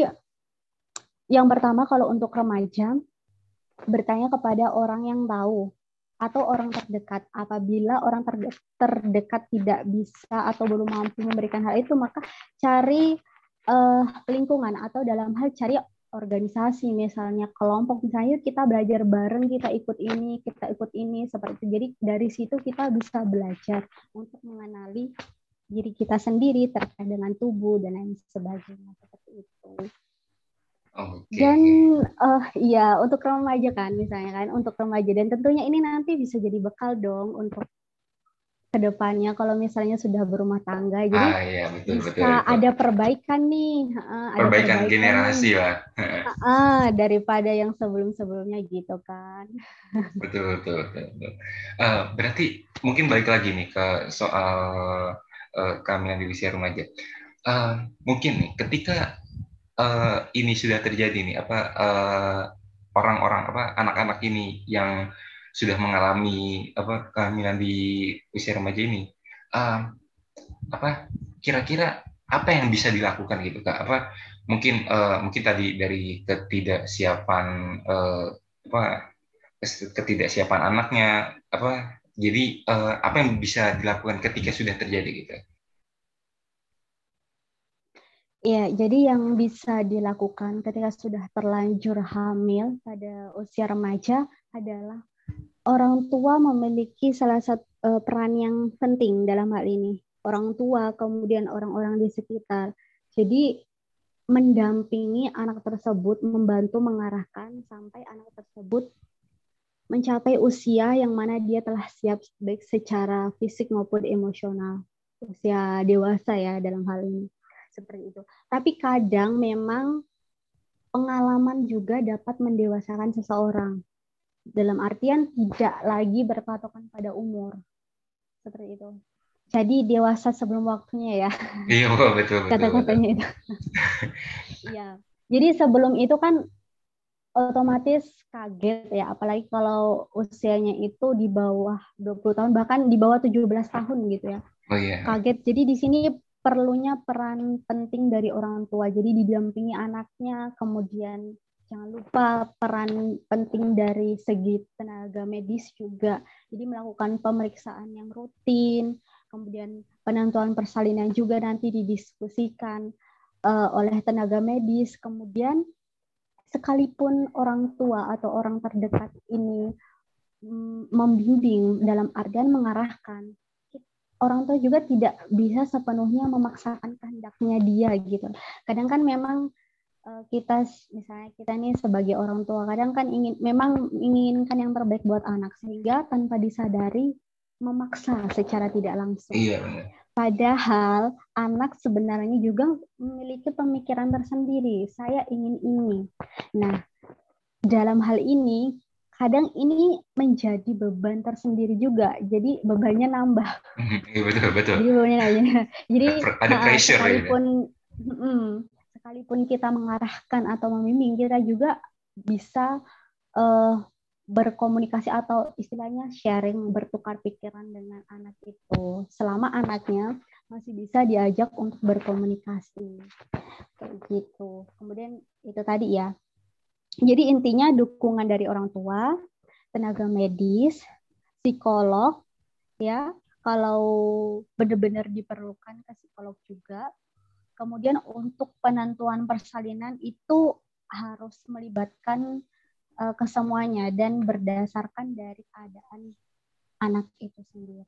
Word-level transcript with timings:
yang 1.29 1.45
pertama 1.45 1.85
kalau 1.85 2.09
untuk 2.09 2.33
remaja 2.33 2.97
bertanya 3.85 4.27
kepada 4.33 4.73
orang 4.75 5.07
yang 5.07 5.21
tahu 5.29 5.71
atau 6.19 6.41
orang 6.43 6.69
terdekat. 6.69 7.23
Apabila 7.31 8.03
orang 8.03 8.27
terdekat 8.75 9.47
tidak 9.47 9.87
bisa 9.87 10.51
atau 10.51 10.67
belum 10.67 10.87
mampu 10.87 11.23
memberikan 11.23 11.63
hal 11.63 11.79
itu, 11.79 11.95
maka 11.95 12.19
cari 12.59 13.15
uh, 13.71 14.03
lingkungan 14.27 14.75
atau 14.83 15.01
dalam 15.07 15.31
hal 15.39 15.55
cari 15.55 15.79
organisasi 16.09 16.89
misalnya 16.91 17.49
kelompok. 17.53 18.01
Misalnya 18.01 18.41
kita 18.41 18.65
belajar 18.65 19.05
bareng 19.05 19.45
kita 19.45 19.69
ikut 19.73 19.97
ini 20.01 20.41
kita 20.41 20.73
ikut 20.73 20.91
ini 20.97 21.29
seperti 21.29 21.65
itu. 21.65 21.65
Jadi 21.69 21.87
dari 22.01 22.29
situ 22.29 22.55
kita 22.57 22.89
bisa 22.89 23.21
belajar 23.25 23.85
untuk 24.17 24.41
mengenali 24.41 25.13
diri 25.69 25.93
kita 25.93 26.17
sendiri 26.17 26.73
terkait 26.73 27.05
dengan 27.05 27.29
tubuh 27.37 27.77
dan 27.77 27.93
lain 27.93 28.17
sebagainya 28.33 28.91
seperti 28.97 29.45
itu. 29.45 29.73
Okay. 30.89 31.37
dan 31.37 31.59
uh, 32.17 32.43
ya 32.59 32.99
untuk 32.99 33.23
remaja 33.23 33.71
kan 33.71 33.93
misalnya 33.93 34.33
kan 34.33 34.47
untuk 34.49 34.73
remaja. 34.75 35.11
Dan 35.13 35.29
tentunya 35.29 35.63
ini 35.63 35.79
nanti 35.79 36.17
bisa 36.17 36.41
jadi 36.41 36.57
bekal 36.57 36.97
dong 36.97 37.37
untuk 37.37 37.63
ke 38.69 38.77
depannya 38.77 39.33
kalau 39.33 39.57
misalnya 39.57 39.97
sudah 39.97 40.21
berumah 40.29 40.61
tangga. 40.61 41.01
Jadi 41.09 41.17
ah, 41.17 41.41
iya, 41.41 41.65
betul, 41.73 41.97
bisa 41.97 42.13
betul, 42.13 42.21
betul. 42.21 42.53
ada 42.53 42.69
perbaikan 42.77 43.41
nih. 43.49 43.77
Uh, 43.97 44.29
ada 44.29 44.41
perbaikan, 44.45 44.77
generasi 44.85 45.49
lah. 45.57 45.75
Uh, 46.45 46.85
daripada 46.93 47.49
yang 47.49 47.73
sebelum 47.81 48.13
sebelumnya 48.13 48.61
gitu 48.69 49.01
kan. 49.01 49.49
Betul 50.21 50.61
betul 50.61 50.85
betul, 50.85 51.05
betul. 51.17 51.33
Uh, 51.81 52.01
berarti 52.13 52.45
mungkin 52.85 53.09
balik 53.09 53.25
lagi 53.25 53.49
nih 53.57 53.73
ke 53.73 54.13
soal 54.13 54.57
uh, 55.57 55.75
kehamilan 55.81 56.21
di 56.21 56.29
usia 56.29 56.53
remaja. 56.53 56.85
Uh, 57.41 57.89
mungkin 58.05 58.37
nih 58.37 58.51
ketika 58.53 59.17
uh, 59.81 60.29
ini 60.37 60.53
sudah 60.53 60.77
terjadi 60.85 61.17
nih 61.25 61.35
apa 61.41 61.73
orang-orang 62.93 63.41
uh, 63.43 63.49
apa 63.49 63.63
anak-anak 63.81 64.19
ini 64.21 64.61
yang 64.69 65.09
sudah 65.53 65.77
mengalami 65.81 66.71
apa 66.77 67.09
kehamilan 67.13 67.57
di 67.57 67.75
usia 68.33 68.55
remaja 68.57 68.81
ini 68.81 69.09
uh, 69.53 69.89
apa 70.69 71.09
kira-kira 71.41 72.03
apa 72.29 72.49
yang 72.53 72.69
bisa 72.69 72.93
dilakukan 72.93 73.41
gitu 73.41 73.65
kak? 73.65 73.89
Apa 73.89 74.13
mungkin 74.45 74.85
uh, 74.85 75.25
mungkin 75.25 75.41
tadi 75.41 75.77
dari 75.77 76.21
ketidaksiapan 76.25 77.47
uh, 77.89 78.25
apa 78.69 78.81
ketidaksiapan 79.97 80.61
anaknya 80.69 81.35
apa 81.49 82.01
jadi 82.13 82.63
uh, 82.69 83.01
apa 83.01 83.17
yang 83.25 83.41
bisa 83.41 83.75
dilakukan 83.81 84.21
ketika 84.21 84.53
sudah 84.53 84.77
terjadi 84.77 85.09
gitu? 85.09 85.35
Ya, 88.39 88.71
jadi 88.71 89.11
yang 89.11 89.35
bisa 89.35 89.83
dilakukan 89.83 90.63
ketika 90.63 90.95
sudah 90.95 91.27
terlanjur 91.35 91.99
hamil 91.99 92.79
pada 92.87 93.35
usia 93.35 93.67
remaja 93.67 94.31
adalah 94.55 95.03
orang 95.67 96.07
tua 96.07 96.39
memiliki 96.39 97.11
salah 97.11 97.41
satu 97.41 97.65
uh, 97.83 97.99
peran 98.03 98.35
yang 98.35 98.55
penting 98.79 99.27
dalam 99.27 99.51
hal 99.55 99.65
ini. 99.65 99.99
Orang 100.23 100.55
tua, 100.59 100.91
kemudian 100.95 101.47
orang-orang 101.47 101.99
di 101.99 102.11
sekitar. 102.11 102.75
Jadi 103.15 103.63
mendampingi 104.29 105.33
anak 105.33 105.65
tersebut, 105.65 106.21
membantu 106.21 106.77
mengarahkan 106.83 107.65
sampai 107.65 108.05
anak 108.05 108.29
tersebut 108.37 108.93
mencapai 109.89 110.37
usia 110.37 110.93
yang 110.93 111.17
mana 111.17 111.41
dia 111.41 111.65
telah 111.65 111.81
siap 111.89 112.21
baik 112.37 112.61
secara 112.61 113.33
fisik 113.41 113.73
maupun 113.73 114.05
emosional. 114.05 114.85
Usia 115.19 115.81
dewasa 115.81 116.37
ya 116.37 116.61
dalam 116.61 116.85
hal 116.85 117.03
ini. 117.03 117.25
seperti 117.69 118.09
itu. 118.09 118.21
Tapi 118.49 118.81
kadang 118.81 119.37
memang 119.37 120.01
pengalaman 120.89 121.69
juga 121.69 122.01
dapat 122.01 122.41
mendewasakan 122.41 123.13
seseorang. 123.13 123.85
Dalam 124.45 124.79
artian 124.81 125.29
tidak 125.35 125.75
lagi 125.85 126.21
berpatokan 126.25 126.89
pada 126.89 127.13
umur. 127.13 127.57
Seperti 128.41 128.79
itu. 128.79 128.89
Jadi 129.49 129.75
dewasa 129.89 130.29
sebelum 130.29 130.69
waktunya 130.69 131.27
ya. 131.27 131.31
Iya, 131.69 131.89
betul 131.93 132.09
betul. 132.17 132.39
Kata-katanya 132.49 133.07
itu. 133.17 133.27
Iya. 134.73 134.99
Jadi 135.29 135.47
sebelum 135.55 135.95
itu 135.95 136.19
kan 136.19 136.43
otomatis 137.31 138.03
kaget 138.33 138.89
ya 138.89 139.13
apalagi 139.13 139.45
kalau 139.47 140.09
usianya 140.17 140.73
itu 140.81 141.13
di 141.13 141.29
bawah 141.29 141.77
20 142.01 142.35
tahun 142.35 142.51
bahkan 142.51 142.89
di 142.89 142.97
bawah 142.97 143.21
17 143.21 143.47
tahun 143.69 143.97
gitu 144.11 144.25
ya. 144.35 144.39
Oh 144.69 144.77
iya. 144.77 145.05
Kaget. 145.05 145.45
Jadi 145.45 145.61
di 145.63 145.75
sini 145.77 145.99
perlunya 146.39 146.97
peran 146.99 147.61
penting 147.63 148.09
dari 148.11 148.29
orang 148.31 148.67
tua. 148.67 148.87
Jadi 148.89 149.11
didampingi 149.23 149.75
anaknya, 149.75 150.55
kemudian 150.55 151.35
jangan 151.69 151.89
lupa 151.93 152.49
peran 152.57 153.21
penting 153.29 153.77
dari 153.77 154.17
segi 154.17 154.57
tenaga 154.73 155.21
medis 155.23 155.69
juga. 155.77 156.17
Jadi 156.49 156.65
melakukan 156.65 157.21
pemeriksaan 157.21 157.93
yang 157.93 158.09
rutin, 158.09 158.97
kemudian 159.29 159.85
penentuan 160.01 160.57
persalinan 160.57 161.13
juga 161.13 161.37
nanti 161.37 161.69
didiskusikan 161.69 162.89
uh, 163.45 163.69
oleh 163.77 164.01
tenaga 164.01 164.41
medis. 164.41 164.97
Kemudian 164.97 165.61
sekalipun 166.49 167.29
orang 167.37 167.77
tua 167.77 168.09
atau 168.17 168.33
orang 168.33 168.57
terdekat 168.65 169.13
ini 169.29 169.69
mm, 170.41 170.89
membimbing 170.89 171.85
dalam 171.85 172.09
artian 172.17 172.49
mengarahkan 172.49 173.37
orang 174.19 174.43
tua 174.43 174.57
juga 174.59 174.83
tidak 174.83 175.21
bisa 175.31 175.63
sepenuhnya 175.69 176.27
memaksakan 176.27 176.99
kehendaknya 176.99 177.57
dia 177.63 177.89
gitu. 178.01 178.27
Kadang 178.67 178.89
kan 178.91 179.05
memang 179.05 179.53
kita 180.29 180.65
misalnya 180.93 181.29
kita 181.37 181.51
nih 181.55 181.73
sebagai 181.77 182.15
orang 182.17 182.43
tua 182.47 182.65
kadang 182.65 182.91
kan 182.91 183.09
ingin 183.09 183.37
memang 183.39 183.89
menginginkan 183.93 184.57
yang 184.57 184.71
terbaik 184.73 185.03
buat 185.05 185.23
anak 185.25 185.53
sehingga 185.61 186.05
tanpa 186.09 186.37
disadari 186.41 187.13
memaksa 187.59 188.27
secara 188.31 188.71
tidak 188.71 188.95
langsung. 188.95 189.35
Iya 189.35 189.59
Padahal 190.19 191.15
anak 191.31 191.79
sebenarnya 191.79 192.43
juga 192.43 192.75
memiliki 192.99 193.55
pemikiran 193.55 194.11
tersendiri. 194.11 194.83
Saya 194.91 195.23
ingin 195.31 195.55
ini. 195.63 195.97
Nah, 196.59 196.75
dalam 197.63 198.03
hal 198.03 198.19
ini 198.19 198.75
kadang 199.15 199.47
ini 199.55 199.95
menjadi 200.19 200.75
beban 200.75 201.23
tersendiri 201.23 201.79
juga. 201.79 202.19
Jadi 202.19 202.59
bebannya 202.67 203.07
nambah. 203.07 203.51
Iya 204.11 204.21
betul 204.27 204.51
betul. 204.51 204.75
Jadi 204.83 204.89
bebannya 204.91 205.17
nambah. 205.23 205.63
Jadi 205.87 206.07
ada 206.19 206.55
pressure 206.67 206.95
ya. 206.95 206.99
sekalipun 206.99 207.43
sekalipun 208.99 209.47
kita 209.47 209.71
mengarahkan 209.71 210.43
atau 210.51 210.67
membimbing 210.75 211.15
kita 211.15 211.39
juga 211.39 211.79
bisa 212.19 212.83
uh, 213.39 213.79
berkomunikasi 214.29 215.09
atau 215.09 215.55
istilahnya 215.57 216.13
sharing 216.13 216.69
bertukar 216.69 217.17
pikiran 217.23 217.65
dengan 217.65 218.05
anak 218.13 218.37
itu. 218.45 219.07
Selama 219.09 219.49
anaknya 219.49 220.21
masih 220.45 220.77
bisa 220.77 221.01
diajak 221.01 221.49
untuk 221.57 221.81
berkomunikasi. 221.81 223.01
Kayak 223.81 223.95
gitu. 224.05 224.69
Kemudian 224.77 225.17
itu 225.41 225.61
tadi 225.65 225.97
ya. 225.97 226.13
Jadi 226.99 227.33
intinya 227.33 227.73
dukungan 227.73 228.29
dari 228.29 228.45
orang 228.45 228.69
tua, 228.69 229.17
tenaga 229.73 230.05
medis, 230.05 230.85
psikolog, 231.41 232.21
ya. 232.77 233.09
Kalau 233.39 233.81
benar-benar 234.53 235.09
diperlukan 235.09 235.81
ke 235.87 235.91
psikolog 235.97 236.37
juga. 236.45 236.93
Kemudian 237.59 237.99
untuk 238.07 238.55
penentuan 238.63 239.27
persalinan 239.27 239.99
itu 239.99 240.55
harus 240.87 241.35
melibatkan 241.51 242.39
uh, 242.95 243.11
kesemuanya 243.19 243.91
dan 243.91 244.23
berdasarkan 244.23 245.11
dari 245.11 245.43
keadaan 245.51 246.15
anak 246.79 247.11
itu 247.19 247.43
sendiri. 247.51 247.83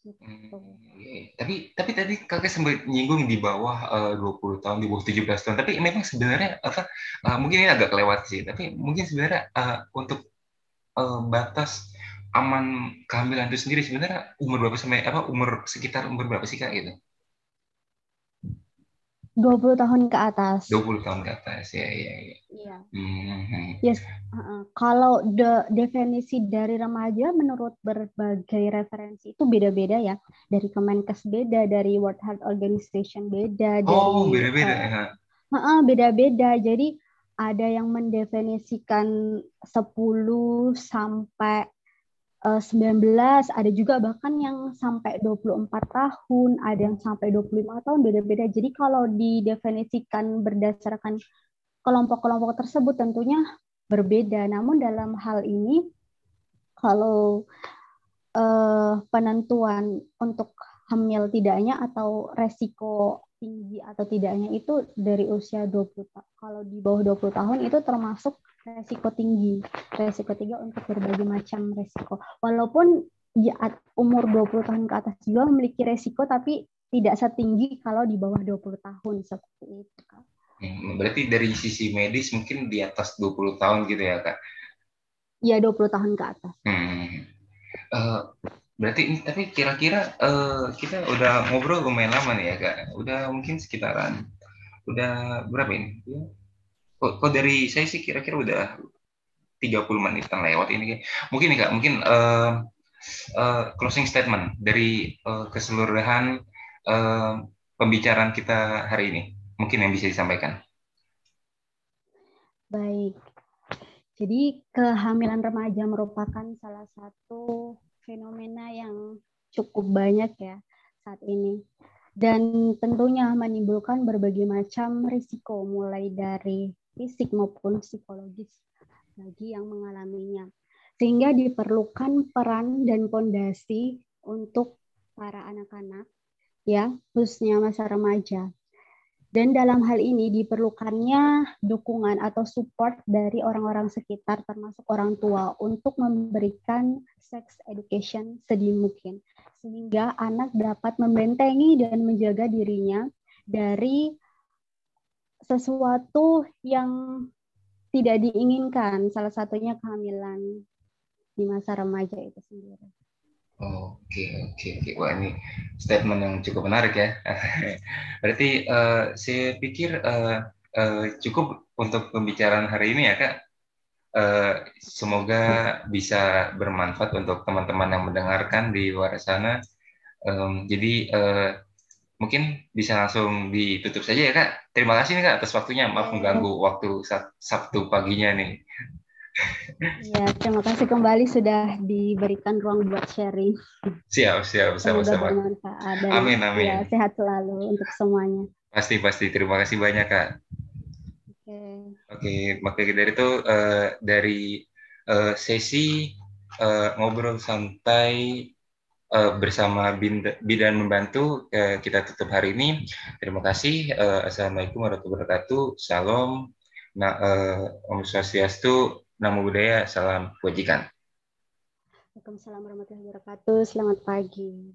Gitu. 0.00 0.16
Hmm, 0.24 0.80
iya. 0.96 1.28
Tapi 1.36 1.76
tapi 1.76 1.92
tadi 1.92 2.14
kakak 2.24 2.48
sempat 2.48 2.88
nyinggung 2.88 3.28
di 3.28 3.36
bawah 3.36 4.16
eh, 4.16 4.16
uh, 4.16 4.32
20 4.40 4.64
tahun, 4.64 4.80
di 4.80 4.88
bawah 4.88 5.04
17 5.04 5.28
tahun. 5.28 5.56
Tapi 5.60 5.76
memang 5.76 6.00
sebenarnya 6.08 6.56
apa 6.64 6.88
uh, 7.28 7.36
mungkin 7.36 7.68
ini 7.68 7.68
agak 7.68 7.92
kelewat 7.92 8.24
sih, 8.24 8.40
tapi 8.48 8.72
mungkin 8.72 9.04
sebenarnya 9.04 9.52
uh, 9.52 9.84
untuk 9.92 10.24
uh, 10.96 11.20
batas 11.28 11.92
aman 12.32 12.96
kehamilan 13.12 13.52
itu 13.52 13.68
sendiri 13.68 13.84
sebenarnya 13.84 14.32
umur 14.40 14.64
berapa 14.64 14.78
sampai 14.80 15.04
apa 15.04 15.28
umur 15.28 15.68
sekitar 15.68 16.08
umur 16.08 16.32
berapa 16.32 16.48
sih 16.48 16.56
Kak 16.56 16.72
gitu? 16.72 16.96
20 19.40 19.80
tahun 19.80 20.02
ke 20.12 20.18
atas. 20.20 20.68
20 20.68 21.02
tahun 21.02 21.20
ke 21.24 21.30
atas 21.34 21.72
ya 21.72 21.88
ya 21.88 22.14
ya. 22.20 22.36
Iya. 22.50 22.76
Hmm. 22.92 23.70
Yes. 23.80 23.98
Uh, 24.30 24.62
kalau 24.76 25.24
de 25.26 25.66
definisi 25.72 26.44
dari 26.46 26.78
remaja 26.78 27.32
menurut 27.34 27.74
berbagai 27.82 28.64
referensi 28.70 29.32
itu 29.32 29.42
beda-beda 29.48 29.98
ya. 29.98 30.14
Dari 30.46 30.68
Kemenkes 30.68 31.24
beda, 31.26 31.66
dari 31.66 31.96
World 31.96 32.20
Health 32.20 32.44
Organization 32.44 33.32
beda, 33.32 33.82
oh, 33.88 34.28
beda-beda 34.28 34.72
uh, 34.72 34.78
ya. 34.78 34.88
Uh, 35.50 35.56
uh, 35.56 35.78
beda-beda. 35.82 36.60
Jadi 36.60 36.94
ada 37.40 37.64
yang 37.64 37.88
mendefinisikan 37.88 39.40
10 39.40 40.76
sampai 40.76 41.64
19, 42.40 43.52
eh, 43.52 43.52
ada 43.52 43.68
juga 43.68 44.00
bahkan 44.00 44.40
yang 44.40 44.72
sampai 44.72 45.20
24 45.20 45.68
tahun, 45.92 46.56
ada 46.64 46.80
yang 46.88 46.96
sampai 46.96 47.28
25 47.28 47.84
tahun, 47.84 48.00
beda-beda. 48.00 48.48
Jadi 48.48 48.72
kalau 48.72 49.04
didefinisikan 49.04 50.40
berdasarkan 50.40 51.20
kelompok-kelompok 51.84 52.56
tersebut 52.64 52.96
tentunya 52.96 53.44
berbeda. 53.92 54.48
Namun 54.48 54.80
dalam 54.80 55.12
hal 55.20 55.44
ini, 55.44 55.84
kalau 56.80 57.44
uh, 58.32 59.04
penentuan 59.12 60.00
untuk 60.16 60.56
hamil 60.88 61.28
tidaknya 61.28 61.76
atau 61.76 62.32
resiko 62.32 63.28
tinggi 63.40 63.80
atau 63.80 64.04
tidaknya 64.04 64.52
itu 64.52 64.84
dari 64.92 65.24
usia 65.26 65.64
20 65.64 66.12
tahun. 66.12 66.28
Kalau 66.36 66.60
di 66.62 66.78
bawah 66.78 67.02
20 67.16 67.32
tahun 67.32 67.58
itu 67.64 67.78
termasuk 67.80 68.36
resiko 68.62 69.08
tinggi. 69.16 69.64
Resiko 69.96 70.36
tinggi 70.36 70.54
untuk 70.60 70.84
berbagai 70.84 71.24
macam 71.24 71.72
resiko. 71.72 72.20
Walaupun 72.44 73.08
di 73.32 73.48
umur 73.96 74.28
20 74.28 74.68
tahun 74.68 74.84
ke 74.84 74.94
atas 74.94 75.14
juga 75.24 75.48
memiliki 75.48 75.80
resiko 75.86 76.28
tapi 76.28 76.68
tidak 76.90 77.14
setinggi 77.16 77.78
kalau 77.80 78.02
di 78.04 78.18
bawah 78.18 78.42
20 78.42 78.60
tahun 78.82 79.16
seperti 79.22 79.66
itu, 79.86 80.00
Kak. 80.10 80.22
Hmm, 80.60 81.00
berarti 81.00 81.30
dari 81.30 81.48
sisi 81.56 81.94
medis 81.96 82.34
mungkin 82.36 82.68
di 82.68 82.84
atas 82.84 83.16
20 83.16 83.56
tahun 83.56 83.88
gitu 83.88 84.02
ya, 84.02 84.20
Kak? 84.20 84.36
Iya, 85.40 85.56
20 85.64 85.88
tahun 85.88 86.12
ke 86.18 86.24
atas. 86.36 86.54
Hmm. 86.68 87.24
Uh, 87.94 88.22
berarti 88.80 89.12
ini 89.12 89.18
tapi 89.20 89.52
kira-kira 89.52 90.16
uh, 90.16 90.72
kita 90.72 91.04
udah 91.04 91.52
ngobrol 91.52 91.84
lumayan 91.84 92.16
lama 92.16 92.32
nih 92.40 92.46
ya, 92.50 92.56
Kak. 92.56 92.76
Udah 92.96 93.28
mungkin 93.28 93.60
sekitaran 93.60 94.24
udah 94.88 95.44
berapa 95.46 95.70
ini? 95.76 96.00
kok, 97.00 97.12
kok 97.16 97.32
dari 97.32 97.72
saya 97.72 97.88
sih 97.88 98.04
kira-kira 98.04 98.36
udah 98.36 98.62
30 99.60 99.88
menitan 100.00 100.40
lewat 100.44 100.68
ini 100.72 101.00
mungkin 101.32 101.48
nih 101.52 101.58
kak 101.64 101.72
mungkin 101.72 101.94
uh, 102.04 102.64
uh, 103.36 103.64
closing 103.80 104.04
statement 104.04 104.56
dari 104.60 105.16
uh, 105.24 105.48
keseluruhan 105.48 106.44
uh, 106.88 107.44
pembicaraan 107.80 108.36
kita 108.36 108.88
hari 108.88 109.12
ini. 109.12 109.22
Mungkin 109.60 109.84
yang 109.84 109.92
bisa 109.92 110.08
disampaikan. 110.08 110.60
Baik. 112.72 113.16
Jadi 114.16 114.64
kehamilan 114.72 115.44
remaja 115.44 115.84
merupakan 115.84 116.44
salah 116.60 116.88
satu 116.96 117.76
fenomena 118.06 118.70
yang 118.72 119.18
cukup 119.50 119.86
banyak 119.90 120.32
ya 120.38 120.56
saat 121.02 121.20
ini 121.26 121.64
dan 122.14 122.74
tentunya 122.76 123.30
menimbulkan 123.32 124.02
berbagai 124.02 124.44
macam 124.44 125.06
risiko 125.06 125.62
mulai 125.62 126.10
dari 126.10 126.68
fisik 126.98 127.30
maupun 127.30 127.80
psikologis 127.80 128.50
bagi 129.14 129.54
yang 129.54 129.68
mengalaminya. 129.70 130.48
Sehingga 131.00 131.32
diperlukan 131.32 132.28
peran 132.34 132.84
dan 132.84 133.08
pondasi 133.08 134.04
untuk 134.26 134.76
para 135.16 135.48
anak-anak 135.48 136.04
ya, 136.68 136.92
khususnya 137.16 137.56
masa 137.56 137.88
remaja. 137.88 138.52
Dan 139.30 139.54
dalam 139.54 139.86
hal 139.86 140.02
ini 140.02 140.26
diperlukannya 140.34 141.54
dukungan 141.62 142.18
atau 142.18 142.42
support 142.42 142.98
dari 143.06 143.38
orang-orang 143.46 143.86
sekitar 143.86 144.42
termasuk 144.42 144.82
orang 144.90 145.14
tua 145.22 145.54
untuk 145.62 145.94
memberikan 146.02 146.98
sex 147.22 147.62
education 147.70 148.42
sedini 148.50 148.90
mungkin 148.90 149.22
sehingga 149.62 150.18
anak 150.18 150.50
dapat 150.50 150.98
membentengi 150.98 151.78
dan 151.78 152.02
menjaga 152.02 152.50
dirinya 152.50 153.06
dari 153.46 154.10
sesuatu 155.44 156.46
yang 156.66 157.22
tidak 157.90 158.22
diinginkan, 158.22 159.10
salah 159.10 159.34
satunya 159.34 159.74
kehamilan 159.78 160.62
di 161.34 161.44
masa 161.46 161.74
remaja 161.74 162.18
itu 162.22 162.38
sendiri. 162.46 162.99
Oke, 163.60 164.24
oke, 164.40 164.68
oke. 164.80 164.90
Wah, 164.96 165.12
ini 165.20 165.36
statement 165.76 166.20
yang 166.24 166.34
cukup 166.40 166.64
menarik 166.64 166.96
ya. 166.96 167.20
Berarti 168.24 168.64
uh, 168.64 169.12
saya 169.20 169.60
pikir 169.60 170.00
uh, 170.00 170.48
uh, 170.80 171.04
cukup 171.20 171.68
untuk 171.76 172.08
pembicaraan 172.08 172.72
hari 172.72 172.96
ini 172.96 173.02
ya, 173.12 173.14
Kak. 173.20 173.34
Uh, 174.10 174.54
semoga 174.80 175.44
bisa 175.92 176.50
bermanfaat 176.56 177.14
untuk 177.20 177.44
teman-teman 177.44 177.92
yang 177.92 178.04
mendengarkan 178.08 178.72
di 178.72 178.90
luar 178.96 179.20
sana. 179.20 179.60
Um, 180.24 180.64
jadi 180.64 180.92
uh, 181.12 181.50
mungkin 182.16 182.64
bisa 182.72 182.96
langsung 182.96 183.52
ditutup 183.52 184.08
saja 184.08 184.22
ya, 184.24 184.32
Kak. 184.32 184.72
Terima 184.72 184.96
kasih 184.96 185.20
nih, 185.20 185.24
Kak, 185.28 185.36
atas 185.44 185.52
waktunya. 185.52 185.84
Maaf 185.84 186.16
mengganggu 186.16 186.48
waktu 186.64 187.04
Sabtu 187.36 187.92
paginya 187.92 188.32
nih. 188.32 188.64
Ya, 190.04 190.28
terima 190.36 190.60
kasih 190.60 190.84
kembali 190.84 191.24
sudah 191.24 191.80
diberikan 191.80 192.60
ruang 192.60 192.84
buat 192.88 193.08
sharing. 193.08 193.56
Siap, 194.12 194.44
siap, 194.44 194.76
sama-sama. 194.76 195.32
Amin, 196.12 196.44
amin. 196.44 196.66
Ya, 196.68 196.78
sehat 196.84 197.16
selalu 197.16 197.72
untuk 197.76 197.88
semuanya. 197.96 198.44
Pasti, 198.68 199.00
pasti. 199.00 199.32
Terima 199.32 199.56
kasih 199.56 199.80
banyak, 199.80 200.06
Kak. 200.06 200.28
Oke. 201.32 201.60
Oke, 202.12 202.36
maka 202.60 202.80
dari 202.84 203.10
itu 203.16 203.28
uh, 203.42 203.88
dari 204.04 204.40
uh, 205.08 205.32
sesi 205.34 206.12
uh, 206.60 206.94
ngobrol 207.00 207.40
santai 207.40 208.46
uh, 209.10 209.40
bersama 209.40 209.96
bidan 210.44 210.76
membantu 210.76 211.48
uh, 211.50 211.80
kita 211.80 212.04
tutup 212.04 212.30
hari 212.30 212.52
ini. 212.52 212.84
Terima 213.18 213.40
kasih. 213.40 213.96
Uh, 213.96 214.20
Assalamualaikum 214.28 214.84
warahmatullahi 214.84 215.24
wabarakatuh. 215.24 215.64
Salam. 215.80 216.52
Nah, 216.94 217.14
uh, 217.22 217.90
Om 217.90 218.02
Swastiastu, 218.02 219.06
Namo 219.20 219.44
Buddhaya, 219.44 219.84
salam 219.84 220.32
kebajikan. 220.40 220.88
Waalaikumsalam 222.16 222.64
warahmatullahi 222.64 223.04
wabarakatuh. 223.12 223.68
Selamat 223.68 224.00
pagi. 224.00 224.72